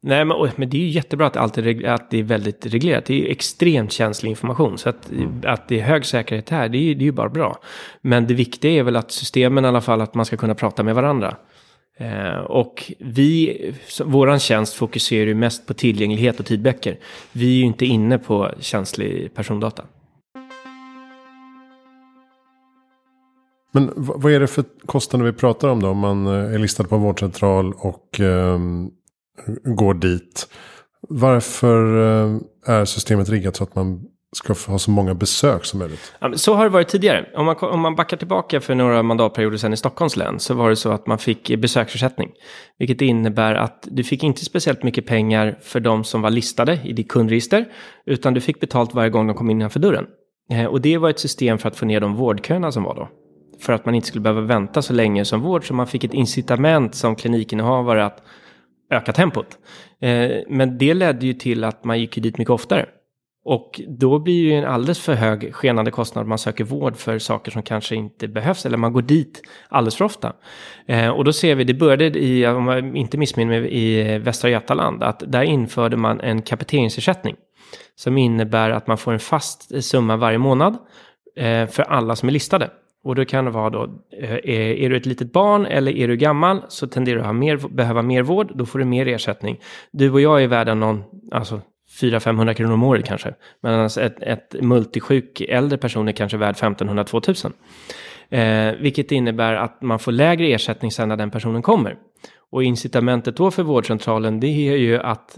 Nej, 0.01 0.25
men, 0.25 0.49
men 0.55 0.69
det 0.69 0.77
är 0.77 0.81
ju 0.81 0.89
jättebra 0.89 1.27
att, 1.27 1.37
allt 1.37 1.57
är, 1.57 1.85
att 1.85 2.11
det 2.11 2.19
är 2.19 2.23
väldigt 2.23 2.65
reglerat. 2.65 3.05
Det 3.05 3.13
är 3.13 3.17
ju 3.17 3.27
extremt 3.27 3.91
känslig 3.91 4.29
information. 4.29 4.77
Så 4.77 4.89
att, 4.89 5.11
mm. 5.11 5.41
att 5.45 5.67
det 5.67 5.79
är 5.79 5.83
hög 5.83 6.05
säkerhet 6.05 6.49
här, 6.49 6.69
det 6.69 6.77
är, 6.77 6.81
ju, 6.81 6.93
det 6.93 7.03
är 7.03 7.05
ju 7.05 7.11
bara 7.11 7.29
bra. 7.29 7.59
Men 8.01 8.27
det 8.27 8.33
viktiga 8.33 8.71
är 8.71 8.83
väl 8.83 8.95
att 8.95 9.11
systemen 9.11 9.65
i 9.65 9.67
alla 9.67 9.81
fall, 9.81 10.01
att 10.01 10.13
man 10.13 10.25
ska 10.25 10.37
kunna 10.37 10.55
prata 10.55 10.83
med 10.83 10.95
varandra. 10.95 11.37
Eh, 11.97 12.37
och 12.37 12.91
vi, 12.99 13.57
våran 14.05 14.39
tjänst 14.39 14.73
fokuserar 14.73 15.27
ju 15.27 15.35
mest 15.35 15.67
på 15.67 15.73
tillgänglighet 15.73 16.39
och 16.39 16.45
tidböcker. 16.45 16.97
Vi 17.31 17.45
är 17.53 17.57
ju 17.57 17.65
inte 17.65 17.85
inne 17.85 18.17
på 18.17 18.51
känslig 18.59 19.33
persondata. 19.35 19.83
Men 23.75 23.91
vad 23.95 24.31
är 24.31 24.39
det 24.39 24.47
för 24.47 24.63
kostnader 24.85 25.25
vi 25.25 25.33
pratar 25.33 25.67
om 25.67 25.81
då? 25.81 25.89
Om 25.89 25.97
man 25.97 26.27
eh, 26.27 26.53
är 26.53 26.59
listad 26.59 26.83
på 26.83 26.95
en 26.95 27.01
vårdcentral 27.01 27.73
och 27.73 28.19
eh, 28.19 28.59
går 29.63 29.93
dit. 29.93 30.47
Varför 31.09 31.97
eh, 31.97 32.37
är 32.65 32.85
systemet 32.85 33.29
riggat 33.29 33.55
så 33.55 33.63
att 33.63 33.75
man 33.75 34.01
ska 34.35 34.53
ha 34.67 34.79
så 34.79 34.91
många 34.91 35.13
besök 35.13 35.65
som 35.65 35.79
möjligt. 35.79 36.13
så 36.35 36.53
har 36.53 36.63
det 36.63 36.69
varit 36.69 36.87
tidigare. 36.87 37.29
Om 37.35 37.45
man, 37.45 37.55
om 37.61 37.79
man 37.79 37.95
backar 37.95 38.17
tillbaka 38.17 38.61
för 38.61 38.75
några 38.75 39.03
mandatperioder 39.03 39.57
sedan 39.57 39.73
i 39.73 39.77
Stockholms 39.77 40.15
län 40.15 40.39
så 40.39 40.53
var 40.53 40.69
det 40.69 40.75
så 40.75 40.91
att 40.91 41.07
man 41.07 41.17
fick 41.17 41.57
besöksersättning. 41.57 42.31
Vilket 42.77 43.01
innebär 43.01 43.55
att 43.55 43.87
du 43.91 44.03
fick 44.03 44.23
inte 44.23 44.45
speciellt 44.45 44.83
mycket 44.83 45.05
pengar 45.05 45.59
för 45.61 45.79
de 45.79 46.03
som 46.03 46.21
var 46.21 46.29
listade 46.29 46.79
i 46.83 46.93
ditt 46.93 47.09
kundregister. 47.09 47.65
Utan 48.05 48.33
du 48.33 48.41
fick 48.41 48.59
betalt 48.59 48.93
varje 48.93 49.09
gång 49.09 49.27
de 49.27 49.35
kom 49.35 49.49
innanför 49.49 49.79
dörren. 49.79 50.05
Eh, 50.51 50.65
och 50.65 50.81
det 50.81 50.97
var 50.97 51.09
ett 51.09 51.19
system 51.19 51.57
för 51.57 51.69
att 51.69 51.75
få 51.75 51.85
ner 51.85 52.01
de 52.01 52.15
vårdköerna 52.15 52.71
som 52.71 52.83
var 52.83 52.95
då. 52.95 53.09
För 53.65 53.73
att 53.73 53.85
man 53.85 53.95
inte 53.95 54.07
skulle 54.07 54.21
behöva 54.21 54.41
vänta 54.41 54.81
så 54.81 54.93
länge 54.93 55.25
som 55.25 55.41
vård. 55.41 55.67
Så 55.67 55.73
man 55.73 55.87
fick 55.87 56.03
ett 56.03 56.13
incitament 56.13 56.95
som 56.95 57.15
klinikinnehavare 57.15 58.05
att 58.05 58.23
öka 58.91 59.13
tempot. 59.13 59.57
Eh, 60.01 60.31
men 60.49 60.77
det 60.77 60.93
ledde 60.93 61.25
ju 61.25 61.33
till 61.33 61.63
att 61.63 61.83
man 61.83 61.99
gick 61.99 62.15
dit 62.15 62.37
mycket 62.37 62.51
oftare. 62.51 62.85
Och 63.45 63.81
då 63.87 64.19
blir 64.19 64.43
ju 64.43 64.53
en 64.53 64.65
alldeles 64.65 64.99
för 64.99 65.13
hög 65.13 65.53
skenande 65.53 65.91
kostnad 65.91 66.27
man 66.27 66.37
söker 66.37 66.63
vård 66.63 66.95
för 66.95 67.19
saker 67.19 67.51
som 67.51 67.63
kanske 67.63 67.95
inte 67.95 68.27
behövs 68.27 68.65
eller 68.65 68.77
man 68.77 68.93
går 68.93 69.01
dit 69.01 69.41
alldeles 69.69 69.95
för 69.95 70.05
ofta. 70.05 70.33
Eh, 70.87 71.09
och 71.09 71.23
då 71.23 71.33
ser 71.33 71.55
vi, 71.55 71.63
det 71.63 71.73
började 71.73 72.19
i, 72.19 72.47
om 72.47 72.67
jag 72.67 72.97
inte 72.97 73.17
missminner 73.17 73.61
mig, 73.61 73.69
i 73.73 74.17
Västra 74.17 74.49
Götaland, 74.49 75.03
att 75.03 75.23
där 75.27 75.43
införde 75.43 75.97
man 75.97 76.21
en 76.21 76.41
kapiteringsersättning. 76.41 77.35
Som 77.95 78.17
innebär 78.17 78.69
att 78.69 78.87
man 78.87 78.97
får 78.97 79.13
en 79.13 79.19
fast 79.19 79.83
summa 79.83 80.17
varje 80.17 80.37
månad 80.37 80.77
eh, 81.37 81.67
för 81.67 81.83
alla 81.83 82.15
som 82.15 82.29
är 82.29 82.33
listade. 82.33 82.69
Och 83.05 83.15
då 83.15 83.25
kan 83.25 83.45
det 83.45 83.51
vara 83.51 83.69
då, 83.69 83.83
eh, 84.21 84.33
eh, 84.33 84.83
är 84.83 84.89
du 84.89 84.97
ett 84.97 85.05
litet 85.05 85.31
barn 85.31 85.65
eller 85.65 85.91
är 85.91 86.07
du 86.07 86.17
gammal 86.17 86.61
så 86.67 86.87
tenderar 86.87 87.15
du 87.15 87.21
att 87.21 87.27
ha 87.27 87.33
mer, 87.33 87.57
behöva 87.57 88.01
mer 88.01 88.21
vård, 88.21 88.51
då 88.55 88.65
får 88.65 88.79
du 88.79 88.85
mer 88.85 89.07
ersättning. 89.07 89.59
Du 89.91 90.11
och 90.11 90.21
jag 90.21 90.43
är 90.43 90.47
värda 90.47 90.73
någon, 90.73 91.03
alltså 91.31 91.61
400-500 92.01 92.53
kronor 92.53 92.73
om 92.73 92.83
året 92.83 93.05
kanske. 93.05 93.33
Medan 93.63 93.85
ett, 93.85 94.23
ett 94.23 94.55
multisjuk 94.61 95.41
äldre 95.41 95.77
person 95.77 96.07
är 96.07 96.11
kanske 96.11 96.37
värd 96.37 96.55
1500-2000. 96.55 97.51
Eh, 98.29 98.75
vilket 98.79 99.11
innebär 99.11 99.53
att 99.53 99.81
man 99.81 99.99
får 99.99 100.11
lägre 100.11 100.47
ersättning 100.47 100.91
sen 100.91 101.09
när 101.09 101.17
den 101.17 101.31
personen 101.31 101.61
kommer. 101.61 101.95
Och 102.51 102.63
incitamentet 102.63 103.37
då 103.37 103.51
för 103.51 103.63
vårdcentralen 103.63 104.39
det 104.39 104.47
är 104.47 104.77
ju 104.77 104.99
att 104.99 105.37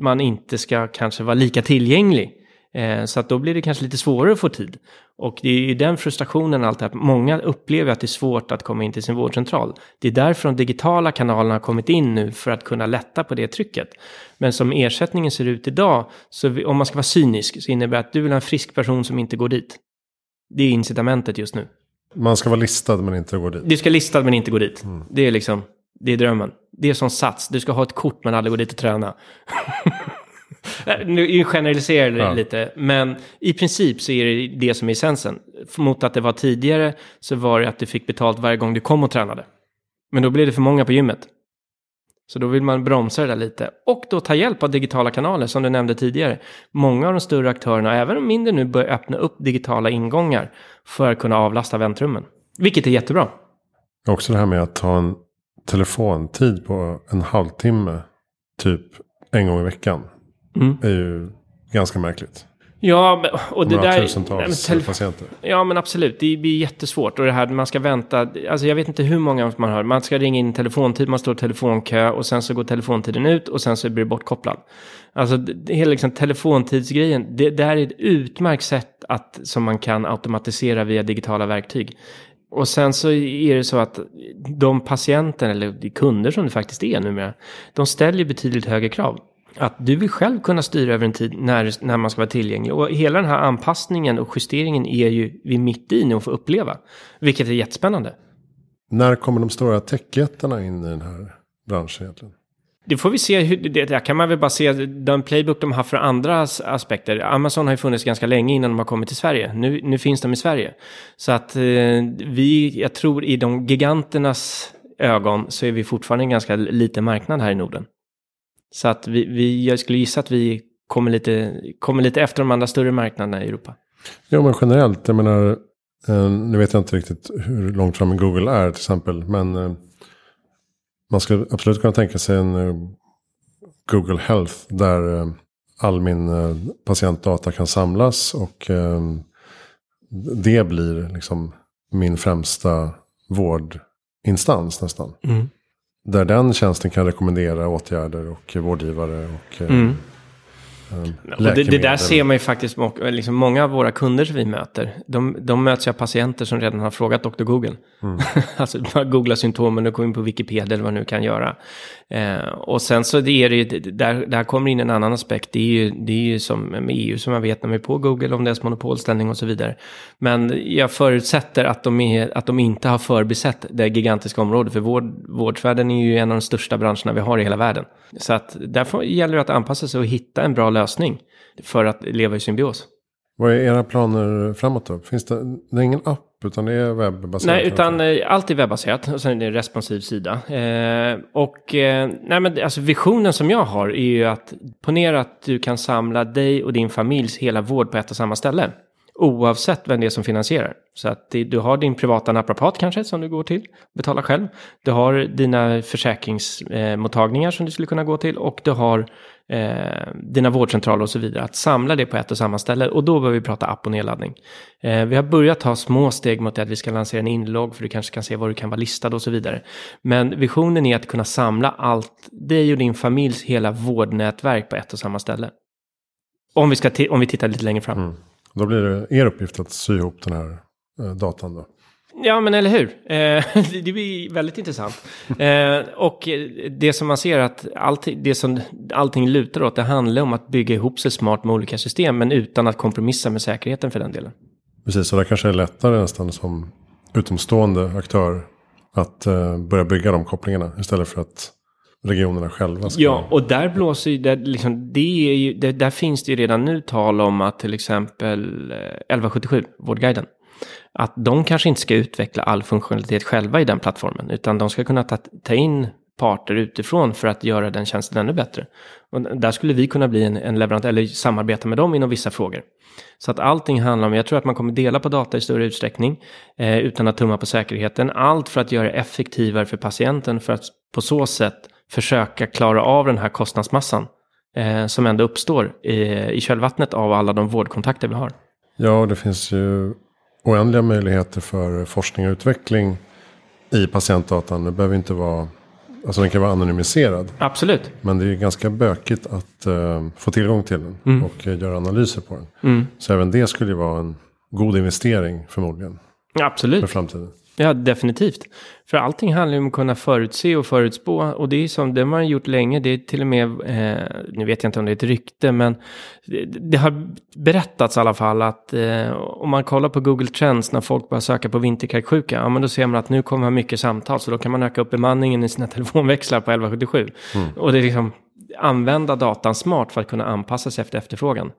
man 0.00 0.20
inte 0.20 0.58
ska 0.58 0.86
kanske 0.86 1.22
vara 1.22 1.34
lika 1.34 1.62
tillgänglig. 1.62 2.34
Eh, 2.74 3.04
så 3.04 3.20
att 3.20 3.28
då 3.28 3.38
blir 3.38 3.54
det 3.54 3.62
kanske 3.62 3.84
lite 3.84 3.98
svårare 3.98 4.32
att 4.32 4.40
få 4.40 4.48
tid. 4.48 4.78
Och 5.18 5.38
det 5.42 5.48
är 5.48 5.60
ju 5.60 5.74
den 5.74 5.96
frustrationen 5.96 6.64
alltid 6.64 6.86
att 6.86 6.94
många 6.94 7.38
upplever 7.38 7.92
att 7.92 8.00
det 8.00 8.04
är 8.04 8.08
svårt 8.08 8.52
att 8.52 8.62
komma 8.62 8.84
in 8.84 8.92
till 8.92 9.02
sin 9.02 9.14
vårdcentral. 9.14 9.74
Det 9.98 10.08
är 10.08 10.12
därför 10.12 10.48
de 10.48 10.56
digitala 10.56 11.12
kanalerna 11.12 11.54
har 11.54 11.60
kommit 11.60 11.88
in 11.88 12.14
nu 12.14 12.32
för 12.32 12.50
att 12.50 12.64
kunna 12.64 12.86
lätta 12.86 13.24
på 13.24 13.34
det 13.34 13.48
trycket. 13.48 13.88
Men 14.38 14.52
som 14.52 14.72
ersättningen 14.72 15.30
ser 15.30 15.44
ut 15.44 15.68
idag, 15.68 16.10
så 16.30 16.66
om 16.66 16.76
man 16.76 16.86
ska 16.86 16.94
vara 16.94 17.02
cynisk, 17.02 17.62
så 17.62 17.72
innebär 17.72 17.96
det 17.96 18.00
att 18.00 18.12
du 18.12 18.20
vill 18.20 18.32
ha 18.32 18.36
en 18.36 18.42
frisk 18.42 18.74
person 18.74 19.04
som 19.04 19.18
inte 19.18 19.36
går 19.36 19.48
dit. 19.48 19.76
Det 20.54 20.62
är 20.62 20.70
incitamentet 20.70 21.38
just 21.38 21.54
nu. 21.54 21.68
Man 22.14 22.36
ska 22.36 22.50
vara 22.50 22.60
listad 22.60 22.96
men 22.96 23.14
inte 23.14 23.36
gå 23.36 23.50
dit. 23.50 23.62
Du 23.64 23.76
ska 23.76 23.90
listad 23.90 24.22
men 24.22 24.34
inte 24.34 24.50
gå 24.50 24.58
dit. 24.58 24.84
Mm. 24.84 25.04
Det 25.10 25.26
är 25.26 25.30
liksom, 25.30 25.62
det 26.00 26.12
är 26.12 26.16
drömmen. 26.16 26.50
Det 26.72 26.90
är 26.90 26.94
som 26.94 27.10
sats, 27.10 27.48
du 27.48 27.60
ska 27.60 27.72
ha 27.72 27.82
ett 27.82 27.94
kort 27.94 28.24
men 28.24 28.34
aldrig 28.34 28.52
gå 28.52 28.56
dit 28.56 28.70
och 28.70 28.78
träna. 28.78 29.14
nu 31.06 31.44
generaliserar 31.44 32.10
det 32.10 32.18
ja. 32.18 32.32
lite, 32.32 32.72
men 32.76 33.16
i 33.40 33.52
princip 33.52 34.00
så 34.00 34.12
är 34.12 34.24
det 34.24 34.46
det 34.66 34.74
som 34.74 34.88
är 34.88 34.92
essensen. 34.92 35.38
Mot 35.76 36.04
att 36.04 36.14
det 36.14 36.20
var 36.20 36.32
tidigare 36.32 36.94
så 37.20 37.36
var 37.36 37.60
det 37.60 37.68
att 37.68 37.78
du 37.78 37.86
fick 37.86 38.06
betalt 38.06 38.38
varje 38.38 38.56
gång 38.56 38.74
du 38.74 38.80
kom 38.80 39.04
och 39.04 39.10
tränade. 39.10 39.44
Men 40.12 40.22
då 40.22 40.30
blev 40.30 40.46
det 40.46 40.52
för 40.52 40.60
många 40.60 40.84
på 40.84 40.92
gymmet. 40.92 41.28
Så 42.26 42.38
då 42.38 42.46
vill 42.46 42.62
man 42.62 42.84
bromsa 42.84 43.22
det 43.22 43.28
där 43.28 43.36
lite. 43.36 43.70
Och 43.86 44.04
då 44.10 44.20
ta 44.20 44.34
hjälp 44.34 44.62
av 44.62 44.70
digitala 44.70 45.10
kanaler 45.10 45.46
som 45.46 45.62
du 45.62 45.68
nämnde 45.68 45.94
tidigare. 45.94 46.38
Många 46.70 47.06
av 47.06 47.12
de 47.12 47.20
större 47.20 47.50
aktörerna, 47.50 47.94
även 47.94 48.14
de 48.14 48.26
mindre 48.26 48.52
nu, 48.52 48.64
börjar 48.64 48.88
öppna 48.88 49.16
upp 49.16 49.36
digitala 49.38 49.90
ingångar 49.90 50.52
för 50.84 51.12
att 51.12 51.18
kunna 51.18 51.36
avlasta 51.36 51.78
väntrummen. 51.78 52.24
Vilket 52.58 52.86
är 52.86 52.90
jättebra. 52.90 53.28
Också 54.08 54.32
det 54.32 54.38
här 54.38 54.46
med 54.46 54.62
att 54.62 54.74
ta 54.74 54.98
en 54.98 55.14
telefontid 55.66 56.66
på 56.66 57.00
en 57.10 57.22
halvtimme, 57.22 58.00
typ 58.58 58.82
en 59.30 59.46
gång 59.46 59.60
i 59.60 59.64
veckan. 59.64 60.02
Mm. 60.60 60.78
är 60.82 60.88
ju 60.88 61.28
ganska 61.72 61.98
märkligt. 61.98 62.44
Ja, 62.80 63.24
och 63.50 63.68
det 63.68 63.76
där... 63.76 64.00
tusentals 64.00 64.68
nej, 64.68 64.82
patienter. 64.82 65.26
Ja, 65.40 65.64
men 65.64 65.76
absolut. 65.76 66.20
Det 66.20 66.36
blir 66.36 66.58
jättesvårt. 66.58 67.18
Och 67.18 67.24
det 67.26 67.32
här, 67.32 67.46
man 67.46 67.66
ska 67.66 67.78
vänta. 67.78 68.28
Alltså 68.50 68.66
jag 68.66 68.74
vet 68.74 68.88
inte 68.88 69.02
hur 69.02 69.18
många 69.18 69.52
man 69.56 69.70
har. 69.70 69.82
Man 69.82 70.02
ska 70.02 70.18
ringa 70.18 70.38
in 70.38 70.52
telefontid, 70.52 71.08
man 71.08 71.18
står 71.18 71.34
i 71.34 71.38
telefonkö 71.38 72.10
och 72.10 72.26
sen 72.26 72.42
så 72.42 72.54
går 72.54 72.64
telefontiden 72.64 73.26
ut 73.26 73.48
och 73.48 73.60
sen 73.60 73.76
så 73.76 73.90
blir 73.90 74.04
det 74.04 74.08
bortkopplad. 74.08 74.58
Alltså 75.12 75.36
det, 75.36 75.74
hela 75.74 75.90
liksom 75.90 76.10
telefontidsgrejen, 76.10 77.36
det, 77.36 77.50
det 77.50 77.64
är 77.64 77.76
ett 77.76 77.92
utmärkt 77.98 78.62
sätt 78.62 79.04
att, 79.08 79.40
som 79.42 79.62
man 79.62 79.78
kan 79.78 80.06
automatisera 80.06 80.84
via 80.84 81.02
digitala 81.02 81.46
verktyg. 81.46 81.96
Och 82.50 82.68
sen 82.68 82.92
så 82.92 83.10
är 83.10 83.54
det 83.54 83.64
så 83.64 83.76
att 83.76 84.00
de 84.58 84.80
patienter, 84.80 85.48
eller 85.48 85.72
de 85.72 85.90
kunder 85.90 86.30
som 86.30 86.44
det 86.44 86.50
faktiskt 86.50 86.82
är 86.82 87.00
numera, 87.00 87.34
de 87.74 87.86
ställer 87.86 88.24
betydligt 88.24 88.66
högre 88.66 88.88
krav 88.88 89.18
att 89.56 89.74
du 89.78 89.96
vill 89.96 90.08
själv 90.08 90.40
kunna 90.40 90.62
styra 90.62 90.94
över 90.94 91.06
en 91.06 91.12
tid 91.12 91.34
när, 91.38 91.84
när 91.84 91.96
man 91.96 92.10
ska 92.10 92.20
vara 92.20 92.30
tillgänglig. 92.30 92.74
Och 92.74 92.90
hela 92.90 93.20
den 93.20 93.30
här 93.30 93.38
anpassningen 93.38 94.18
och 94.18 94.32
justeringen 94.36 94.86
är 94.86 95.08
ju 95.08 95.40
vi 95.44 95.58
mitt 95.58 95.92
i 95.92 96.04
nu 96.04 96.14
och 96.14 96.24
får 96.24 96.32
uppleva. 96.32 96.78
Vilket 97.20 97.48
är 97.48 97.52
jättespännande. 97.52 98.14
När 98.90 99.16
kommer 99.16 99.40
de 99.40 99.50
stora 99.50 99.80
techjättarna 99.80 100.64
in 100.64 100.84
i 100.84 100.88
den 100.88 101.00
här 101.00 101.34
branschen 101.66 102.04
egentligen? 102.04 102.34
Det 102.84 102.96
får 102.96 103.10
vi 103.10 103.18
se. 103.18 103.40
Hur, 103.40 103.56
det, 103.56 103.84
där 103.84 104.00
kan 104.00 104.16
man 104.16 104.28
väl 104.28 104.38
bara 104.38 104.50
se 104.50 104.72
den 104.72 105.22
playbook 105.22 105.60
de 105.60 105.72
har 105.72 105.82
för 105.82 105.96
andra 105.96 106.46
aspekter. 106.64 107.20
Amazon 107.20 107.66
har 107.66 107.72
ju 107.72 107.76
funnits 107.76 108.04
ganska 108.04 108.26
länge 108.26 108.54
innan 108.54 108.70
de 108.70 108.78
har 108.78 108.86
kommit 108.86 109.08
till 109.08 109.16
Sverige. 109.16 109.52
Nu, 109.54 109.80
nu 109.82 109.98
finns 109.98 110.20
de 110.20 110.32
i 110.32 110.36
Sverige. 110.36 110.74
Så 111.16 111.32
att 111.32 111.56
eh, 111.56 111.62
vi, 112.26 112.72
jag 112.80 112.94
tror 112.94 113.24
i 113.24 113.36
de 113.36 113.66
giganternas 113.66 114.72
ögon 114.98 115.46
så 115.48 115.66
är 115.66 115.72
vi 115.72 115.84
fortfarande 115.84 116.24
en 116.24 116.30
ganska 116.30 116.56
liten 116.56 117.04
marknad 117.04 117.40
här 117.40 117.50
i 117.50 117.54
Norden. 117.54 117.84
Så 118.70 118.88
att 118.88 119.08
vi, 119.08 119.24
vi, 119.24 119.66
jag 119.66 119.78
skulle 119.78 119.98
gissa 119.98 120.20
att 120.20 120.30
vi 120.30 120.62
kommer 120.86 121.10
lite, 121.10 121.60
kommer 121.78 122.02
lite 122.02 122.22
efter 122.22 122.42
de 122.42 122.50
andra 122.50 122.66
större 122.66 122.92
marknaderna 122.92 123.44
i 123.44 123.48
Europa. 123.48 123.74
Ja, 124.28 124.42
men 124.42 124.54
generellt, 124.60 125.08
jag 125.08 125.16
menar, 125.16 125.58
eh, 126.08 126.30
nu 126.30 126.58
vet 126.58 126.72
jag 126.72 126.80
inte 126.80 126.96
riktigt 126.96 127.30
hur 127.44 127.72
långt 127.72 127.96
fram 127.96 128.16
Google 128.16 128.50
är 128.50 128.70
till 128.70 128.80
exempel, 128.80 129.24
men 129.24 129.56
eh, 129.56 129.72
man 131.10 131.20
skulle 131.20 131.46
absolut 131.50 131.80
kunna 131.80 131.92
tänka 131.92 132.18
sig 132.18 132.36
en 132.36 132.54
eh, 132.54 132.74
Google 133.90 134.20
Health 134.20 134.54
där 134.68 135.32
all 135.80 136.00
min 136.00 136.30
patientdata 136.84 137.52
kan 137.52 137.66
samlas 137.66 138.34
och 138.34 138.70
det 140.42 140.64
blir 140.64 141.14
liksom 141.14 141.52
min 141.92 142.16
främsta 142.16 142.90
vårdinstans 143.28 144.82
nästan. 144.82 145.14
Mm. 145.22 145.48
Där 146.10 146.24
den 146.24 146.52
tjänsten 146.52 146.90
kan 146.90 147.06
rekommendera 147.06 147.68
åtgärder 147.68 148.30
och 148.30 148.56
vårdgivare 148.56 149.24
och 149.24 149.62
eh, 149.62 149.70
mm. 149.70 149.96
Um, 150.92 151.14
det, 151.38 151.64
det, 151.64 151.78
där 151.78 151.96
ser 151.96 152.24
man 152.24 152.34
ju 152.34 152.38
faktiskt, 152.38 152.76
liksom 153.00 153.34
många 153.34 153.64
av 153.64 153.70
våra 153.70 153.90
kunder 153.90 154.24
som 154.24 154.36
vi 154.36 154.44
möter, 154.44 154.94
de, 155.06 155.36
de 155.40 155.64
möts 155.64 155.88
av 155.88 155.92
patienter 155.92 156.44
som 156.44 156.60
redan 156.60 156.80
har 156.80 156.90
frågat 156.90 157.22
Dr. 157.22 157.44
Google. 157.44 157.76
Mm. 158.02 158.18
alltså 158.56 158.78
man 158.94 159.10
googlar 159.10 159.36
symptomen 159.36 159.86
och 159.86 159.92
går 159.92 160.04
in 160.06 160.12
på 160.12 160.20
Wikipedia 160.20 160.62
eller 160.62 160.76
vad 160.76 160.92
man 160.92 160.94
nu 160.94 161.04
kan 161.04 161.22
göra. 161.22 161.56
Eh, 162.10 162.48
och 162.48 162.82
sen 162.82 163.04
så 163.04 163.20
det 163.20 163.44
är 163.44 163.50
det 163.50 163.56
ju, 163.56 163.64
där, 163.80 164.26
där 164.26 164.44
kommer 164.44 164.70
in 164.70 164.80
en 164.80 164.90
annan 164.90 165.12
aspekt, 165.12 165.52
det 165.52 165.60
är 165.60 165.64
ju, 165.64 165.90
det 165.90 166.12
är 166.12 166.24
ju 166.24 166.38
som 166.38 166.60
med 166.60 166.90
EU 166.90 167.18
som 167.18 167.32
man 167.32 167.42
vet 167.42 167.62
när 167.62 167.68
man 167.68 167.74
är 167.74 167.82
på 167.82 167.98
Google 167.98 168.34
om 168.34 168.44
deras 168.44 168.62
monopolställning 168.62 169.30
och 169.30 169.36
så 169.36 169.46
vidare. 169.46 169.76
Men 170.18 170.52
jag 170.64 170.90
förutsätter 170.90 171.64
att 171.64 171.82
de, 171.82 172.00
är, 172.00 172.38
att 172.38 172.46
de 172.46 172.58
inte 172.58 172.88
har 172.88 172.98
förbisett 172.98 173.66
det 173.70 173.86
gigantiska 173.86 174.42
området, 174.42 174.72
för 174.72 174.80
vård, 174.80 175.14
vårdvärlden 175.28 175.90
är 175.90 176.04
ju 176.04 176.18
en 176.18 176.30
av 176.30 176.36
de 176.36 176.40
största 176.40 176.78
branscherna 176.78 177.12
vi 177.12 177.20
har 177.20 177.38
i 177.38 177.42
hela 177.42 177.56
världen. 177.56 177.84
Så 178.16 178.32
att 178.32 178.56
därför 178.60 179.02
gäller 179.02 179.34
det 179.34 179.40
att 179.40 179.50
anpassa 179.50 179.88
sig 179.88 180.00
och 180.00 180.06
hitta 180.06 180.42
en 180.42 180.54
bra 180.54 180.70
lösning 180.70 180.77
för 181.62 181.84
att 181.84 182.04
leva 182.04 182.36
i 182.36 182.40
symbios. 182.40 182.86
Vad 183.36 183.52
är 183.52 183.56
era 183.56 183.84
planer 183.84 184.52
framåt 184.52 184.86
då? 184.86 184.98
Finns 184.98 185.24
det, 185.24 185.58
det 185.70 185.80
är 185.80 185.82
ingen 185.82 186.00
app 186.04 186.24
utan 186.44 186.64
det 186.64 186.72
är 186.72 186.92
webbaserat? 186.92 187.56
Nej, 187.56 187.66
utan 187.66 188.00
eh, 188.00 188.32
allt 188.32 188.50
är 188.50 188.54
webbaserat 188.54 189.08
och 189.08 189.20
sen 189.20 189.32
är 189.32 189.36
det 189.36 189.46
en 189.46 189.52
responsiv 189.52 190.00
sida. 190.00 190.32
Eh, 190.32 191.18
och 191.34 191.74
eh, 191.74 192.10
nej, 192.22 192.40
men 192.40 192.62
alltså 192.62 192.80
visionen 192.80 193.32
som 193.32 193.50
jag 193.50 193.64
har 193.64 193.88
är 193.88 194.02
ju 194.02 194.24
att 194.24 194.52
ponera 194.82 195.20
att 195.20 195.42
du 195.42 195.58
kan 195.58 195.78
samla 195.78 196.24
dig 196.24 196.64
och 196.64 196.72
din 196.72 196.90
familjs 196.90 197.38
hela 197.38 197.60
vård 197.60 197.90
på 197.90 197.98
ett 197.98 198.10
och 198.10 198.16
samma 198.16 198.36
ställe. 198.36 198.70
Oavsett 199.14 199.88
vem 199.88 200.00
det 200.00 200.06
är 200.06 200.10
som 200.10 200.24
finansierar. 200.24 200.74
Så 200.94 201.08
att 201.08 201.30
det, 201.30 201.44
du 201.44 201.58
har 201.58 201.76
din 201.76 201.94
privata 201.94 202.32
naprapat 202.32 202.78
kanske 202.78 203.04
som 203.04 203.20
du 203.20 203.28
går 203.28 203.42
till, 203.42 203.66
betalar 203.94 204.22
själv. 204.22 204.48
Du 204.84 204.90
har 204.90 205.14
dina 205.14 205.82
försäkringsmottagningar 205.82 207.50
som 207.50 207.66
du 207.66 207.72
skulle 207.72 207.86
kunna 207.86 208.04
gå 208.04 208.16
till 208.16 208.38
och 208.38 208.60
du 208.64 208.70
har 208.70 209.06
eh, 209.48 210.08
dina 210.14 210.50
vårdcentraler 210.50 211.02
och 211.02 211.10
så 211.10 211.18
vidare. 211.18 211.44
Att 211.44 211.56
samla 211.56 211.96
det 211.96 212.06
på 212.06 212.16
ett 212.16 212.30
och 212.30 212.38
samma 212.38 212.58
ställe 212.58 212.88
och 212.88 213.04
då 213.04 213.20
behöver 213.20 213.38
vi 213.38 213.44
prata 213.44 213.66
app 213.66 213.86
och 213.86 213.92
nedladdning. 213.92 214.34
Eh, 214.82 215.04
vi 215.04 215.16
har 215.16 215.22
börjat 215.22 215.60
ta 215.60 215.76
små 215.76 216.10
steg 216.10 216.40
mot 216.40 216.54
det 216.54 216.62
att 216.62 216.68
vi 216.68 216.76
ska 216.76 216.90
lansera 216.90 217.20
en 217.20 217.26
inlogg 217.26 217.74
för 217.74 217.82
du 217.82 217.88
kanske 217.88 218.14
kan 218.14 218.22
se 218.22 218.36
var 218.36 218.48
du 218.48 218.54
kan 218.54 218.70
vara 218.70 218.80
listad 218.80 219.08
och 219.08 219.22
så 219.22 219.30
vidare. 219.30 219.62
Men 220.02 220.40
visionen 220.40 220.86
är 220.86 220.96
att 220.96 221.06
kunna 221.06 221.24
samla 221.24 221.70
allt, 221.70 222.28
dig 222.30 222.72
och 222.72 222.78
din 222.78 222.94
familjs 222.94 223.42
hela 223.42 223.70
vårdnätverk 223.70 224.68
på 224.68 224.76
ett 224.76 224.92
och 224.92 224.98
samma 224.98 225.18
ställe. 225.18 225.50
Om 226.54 226.70
vi, 226.70 226.76
ska 226.76 226.90
om 227.10 227.20
vi 227.20 227.26
tittar 227.26 227.48
lite 227.48 227.64
längre 227.64 227.80
fram. 227.80 227.98
Mm. 227.98 228.14
Då 228.54 228.66
blir 228.66 228.80
det 228.82 229.16
er 229.16 229.26
uppgift 229.26 229.60
att 229.60 229.70
sy 229.70 229.96
ihop 229.96 230.22
den 230.22 230.32
här 230.32 230.58
eh, 231.00 231.14
datan 231.14 231.54
då. 231.54 231.66
Ja, 232.24 232.40
men 232.40 232.54
eller 232.54 232.70
hur? 232.70 232.84
Eh, 233.06 233.44
det 233.84 233.92
blir 233.92 234.30
väldigt 234.30 234.58
intressant. 234.58 235.02
Eh, 235.38 235.94
och 235.96 236.28
det 236.70 236.92
som 236.92 237.08
man 237.08 237.16
ser 237.16 237.38
att 237.38 237.66
allting, 237.76 238.22
det 238.22 238.34
som 238.34 238.60
allting 238.92 239.28
lutar 239.28 239.62
åt, 239.62 239.76
det 239.76 239.82
handlar 239.82 240.22
om 240.22 240.32
att 240.32 240.48
bygga 240.48 240.74
ihop 240.74 240.98
sig 240.98 241.10
smart 241.10 241.44
med 241.44 241.54
olika 241.54 241.78
system, 241.78 242.18
men 242.18 242.32
utan 242.32 242.66
att 242.66 242.76
kompromissa 242.76 243.30
med 243.30 243.42
säkerheten 243.42 243.90
för 243.90 244.00
den 244.00 244.12
delen. 244.12 244.32
Precis, 244.84 245.12
och 245.12 245.18
det 245.18 245.24
kanske 245.24 245.48
är 245.48 245.52
lättare 245.52 246.00
nästan 246.00 246.32
som 246.32 246.72
utomstående 247.14 247.86
aktör 247.98 248.42
att 248.94 249.26
eh, 249.26 249.58
börja 249.58 249.84
bygga 249.84 250.12
de 250.12 250.24
kopplingarna 250.24 250.72
istället 250.78 251.08
för 251.08 251.20
att 251.20 251.52
regionerna 252.04 252.50
själva 252.50 252.90
ska... 252.90 253.02
Ja, 253.02 253.28
och 253.30 253.48
där 253.48 253.68
blåser 253.68 254.10
ju, 254.10 254.18
där, 254.18 254.36
liksom, 254.36 254.92
det 254.92 255.30
är 255.30 255.34
ju, 255.34 255.54
där, 255.54 255.72
där 255.72 255.90
finns 255.90 256.24
det 256.24 256.32
ju 256.32 256.36
redan 256.36 256.64
nu 256.64 256.80
tal 256.80 257.20
om 257.20 257.40
att 257.40 257.58
till 257.58 257.74
exempel 257.74 258.40
1177, 258.72 259.64
Vårdguiden, 259.78 260.26
att 260.98 261.12
de 261.16 261.44
kanske 261.44 261.68
inte 261.68 261.80
ska 261.80 261.94
utveckla 261.94 262.42
all 262.42 262.62
funktionalitet 262.62 263.24
själva 263.24 263.60
i 263.60 263.64
den 263.64 263.78
plattformen, 263.78 264.30
utan 264.30 264.58
de 264.58 264.70
ska 264.70 264.84
kunna 264.84 265.02
ta, 265.02 265.16
ta 265.16 265.54
in 265.54 265.86
parter 266.18 266.54
utifrån 266.54 267.14
för 267.14 267.28
att 267.28 267.44
göra 267.44 267.70
den 267.70 267.86
tjänsten 267.86 268.18
ännu 268.18 268.32
bättre. 268.32 268.66
Och 269.12 269.20
där 269.20 269.50
skulle 269.50 269.74
vi 269.74 269.86
kunna 269.86 270.08
bli 270.08 270.24
en, 270.24 270.36
en 270.36 270.58
leverantör, 270.58 270.88
eller 270.88 271.06
samarbeta 271.06 271.68
med 271.68 271.78
dem 271.78 271.94
inom 271.94 272.10
vissa 272.10 272.30
frågor. 272.30 272.62
Så 273.18 273.30
att 273.30 273.38
allting 273.38 273.80
handlar 273.80 274.08
om, 274.08 274.14
jag 274.14 274.26
tror 274.26 274.38
att 274.38 274.44
man 274.44 274.54
kommer 274.54 274.72
dela 274.72 275.00
på 275.00 275.08
data 275.08 275.36
i 275.36 275.40
större 275.40 275.66
utsträckning, 275.66 276.20
eh, 276.58 276.78
utan 276.78 277.08
att 277.08 277.16
tumma 277.16 277.38
på 277.38 277.46
säkerheten. 277.46 278.10
Allt 278.10 278.48
för 278.48 278.60
att 278.60 278.72
göra 278.72 278.84
det 278.84 278.94
effektivare 278.94 279.66
för 279.66 279.76
patienten, 279.76 280.40
för 280.40 280.52
att 280.52 280.64
på 280.94 281.00
så 281.00 281.26
sätt 281.26 281.58
försöka 281.90 282.46
klara 282.46 282.82
av 282.82 283.06
den 283.06 283.18
här 283.18 283.28
kostnadsmassan 283.28 284.06
eh, 284.56 284.86
som 284.86 285.06
ändå 285.06 285.24
uppstår 285.24 285.72
i, 285.82 285.92
i 286.32 286.40
kölvattnet 286.40 286.94
av 286.94 287.12
alla 287.12 287.32
de 287.32 287.48
vårdkontakter 287.48 288.08
vi 288.08 288.14
har. 288.14 288.30
Ja, 288.76 289.06
det 289.06 289.16
finns 289.16 289.52
ju 289.52 289.94
oändliga 290.42 290.82
möjligheter 290.82 291.40
för 291.40 291.84
forskning 291.84 292.26
och 292.26 292.32
utveckling 292.32 292.96
i 293.70 293.86
patientdatan. 293.86 294.64
Det 294.64 294.70
behöver 294.70 294.96
inte 294.96 295.14
vara, 295.14 295.48
alltså 296.06 296.20
den 296.20 296.30
kan 296.30 296.40
vara 296.40 296.52
anonymiserad. 296.52 297.32
Absolut. 297.38 297.90
Men 298.00 298.18
det 298.18 298.24
är 298.24 298.34
ganska 298.34 298.70
bökigt 298.70 299.26
att 299.26 299.66
uh, 299.66 300.08
få 300.16 300.30
tillgång 300.30 300.62
till 300.62 300.80
den 300.80 300.96
mm. 301.06 301.24
och 301.24 301.46
uh, 301.46 301.58
göra 301.58 301.76
analyser 301.76 302.20
på 302.20 302.34
den. 302.34 302.46
Mm. 302.60 302.86
Så 302.98 303.12
även 303.12 303.30
det 303.30 303.46
skulle 303.46 303.70
ju 303.70 303.76
vara 303.76 304.00
en 304.00 304.16
god 304.50 304.76
investering 304.76 305.46
förmodligen. 305.48 305.98
Absolut. 306.40 306.80
För 306.80 306.86
framtiden. 306.86 307.30
Ja, 307.60 307.74
definitivt. 307.74 308.44
För 308.90 308.96
allting 308.98 309.34
handlar 309.34 309.54
ju 309.54 309.60
om 309.60 309.66
att 309.66 309.72
kunna 309.72 309.94
förutse 309.94 310.56
och 310.56 310.66
förutspå. 310.66 311.18
Och 311.18 311.48
det 311.48 311.64
är 311.64 311.68
som 311.68 311.94
det 311.94 312.00
har 312.00 312.06
man 312.06 312.26
gjort 312.26 312.46
länge. 312.46 312.80
Det 312.80 312.90
är 312.90 312.98
till 312.98 313.20
och 313.20 313.26
med, 313.26 313.44
eh, 313.44 314.04
nu 314.28 314.44
vet 314.44 314.62
jag 314.62 314.68
inte 314.68 314.78
om 314.78 314.84
det 314.84 314.90
är 314.90 314.96
ett 314.96 315.02
rykte, 315.02 315.52
men 315.52 315.76
det, 316.26 316.44
det 316.44 316.78
har 316.78 317.08
berättats 317.36 317.96
i 317.96 318.00
alla 318.00 318.14
fall 318.14 318.42
att 318.42 318.72
eh, 318.72 319.10
om 319.12 319.50
man 319.50 319.64
kollar 319.64 319.88
på 319.88 320.00
Google 320.00 320.26
Trends 320.26 320.72
när 320.72 320.80
folk 320.80 321.08
börjar 321.08 321.20
söka 321.20 321.48
på 321.48 321.58
vinterkräksjuka, 321.58 322.36
ja 322.36 322.48
men 322.48 322.62
då 322.62 322.68
ser 322.68 322.86
man 322.86 323.00
att 323.00 323.08
nu 323.08 323.22
kommer 323.22 323.50
mycket 323.50 323.80
samtal, 323.80 324.20
så 324.20 324.30
då 324.30 324.38
kan 324.38 324.52
man 324.52 324.62
öka 324.62 324.80
upp 324.80 324.90
bemanningen 324.90 325.44
i 325.44 325.48
sina 325.48 325.66
telefonväxlar 325.76 326.40
på 326.40 326.50
1177. 326.50 327.08
Mm. 327.34 327.48
Och 327.56 327.72
det 327.72 327.78
är 327.78 327.82
liksom, 327.82 328.12
använda 328.58 329.16
datan 329.16 329.54
smart 329.54 329.92
för 329.92 330.00
att 330.00 330.08
kunna 330.08 330.24
anpassa 330.24 330.70
sig 330.70 330.82
efter 330.82 330.98
efterfrågan. 330.98 331.52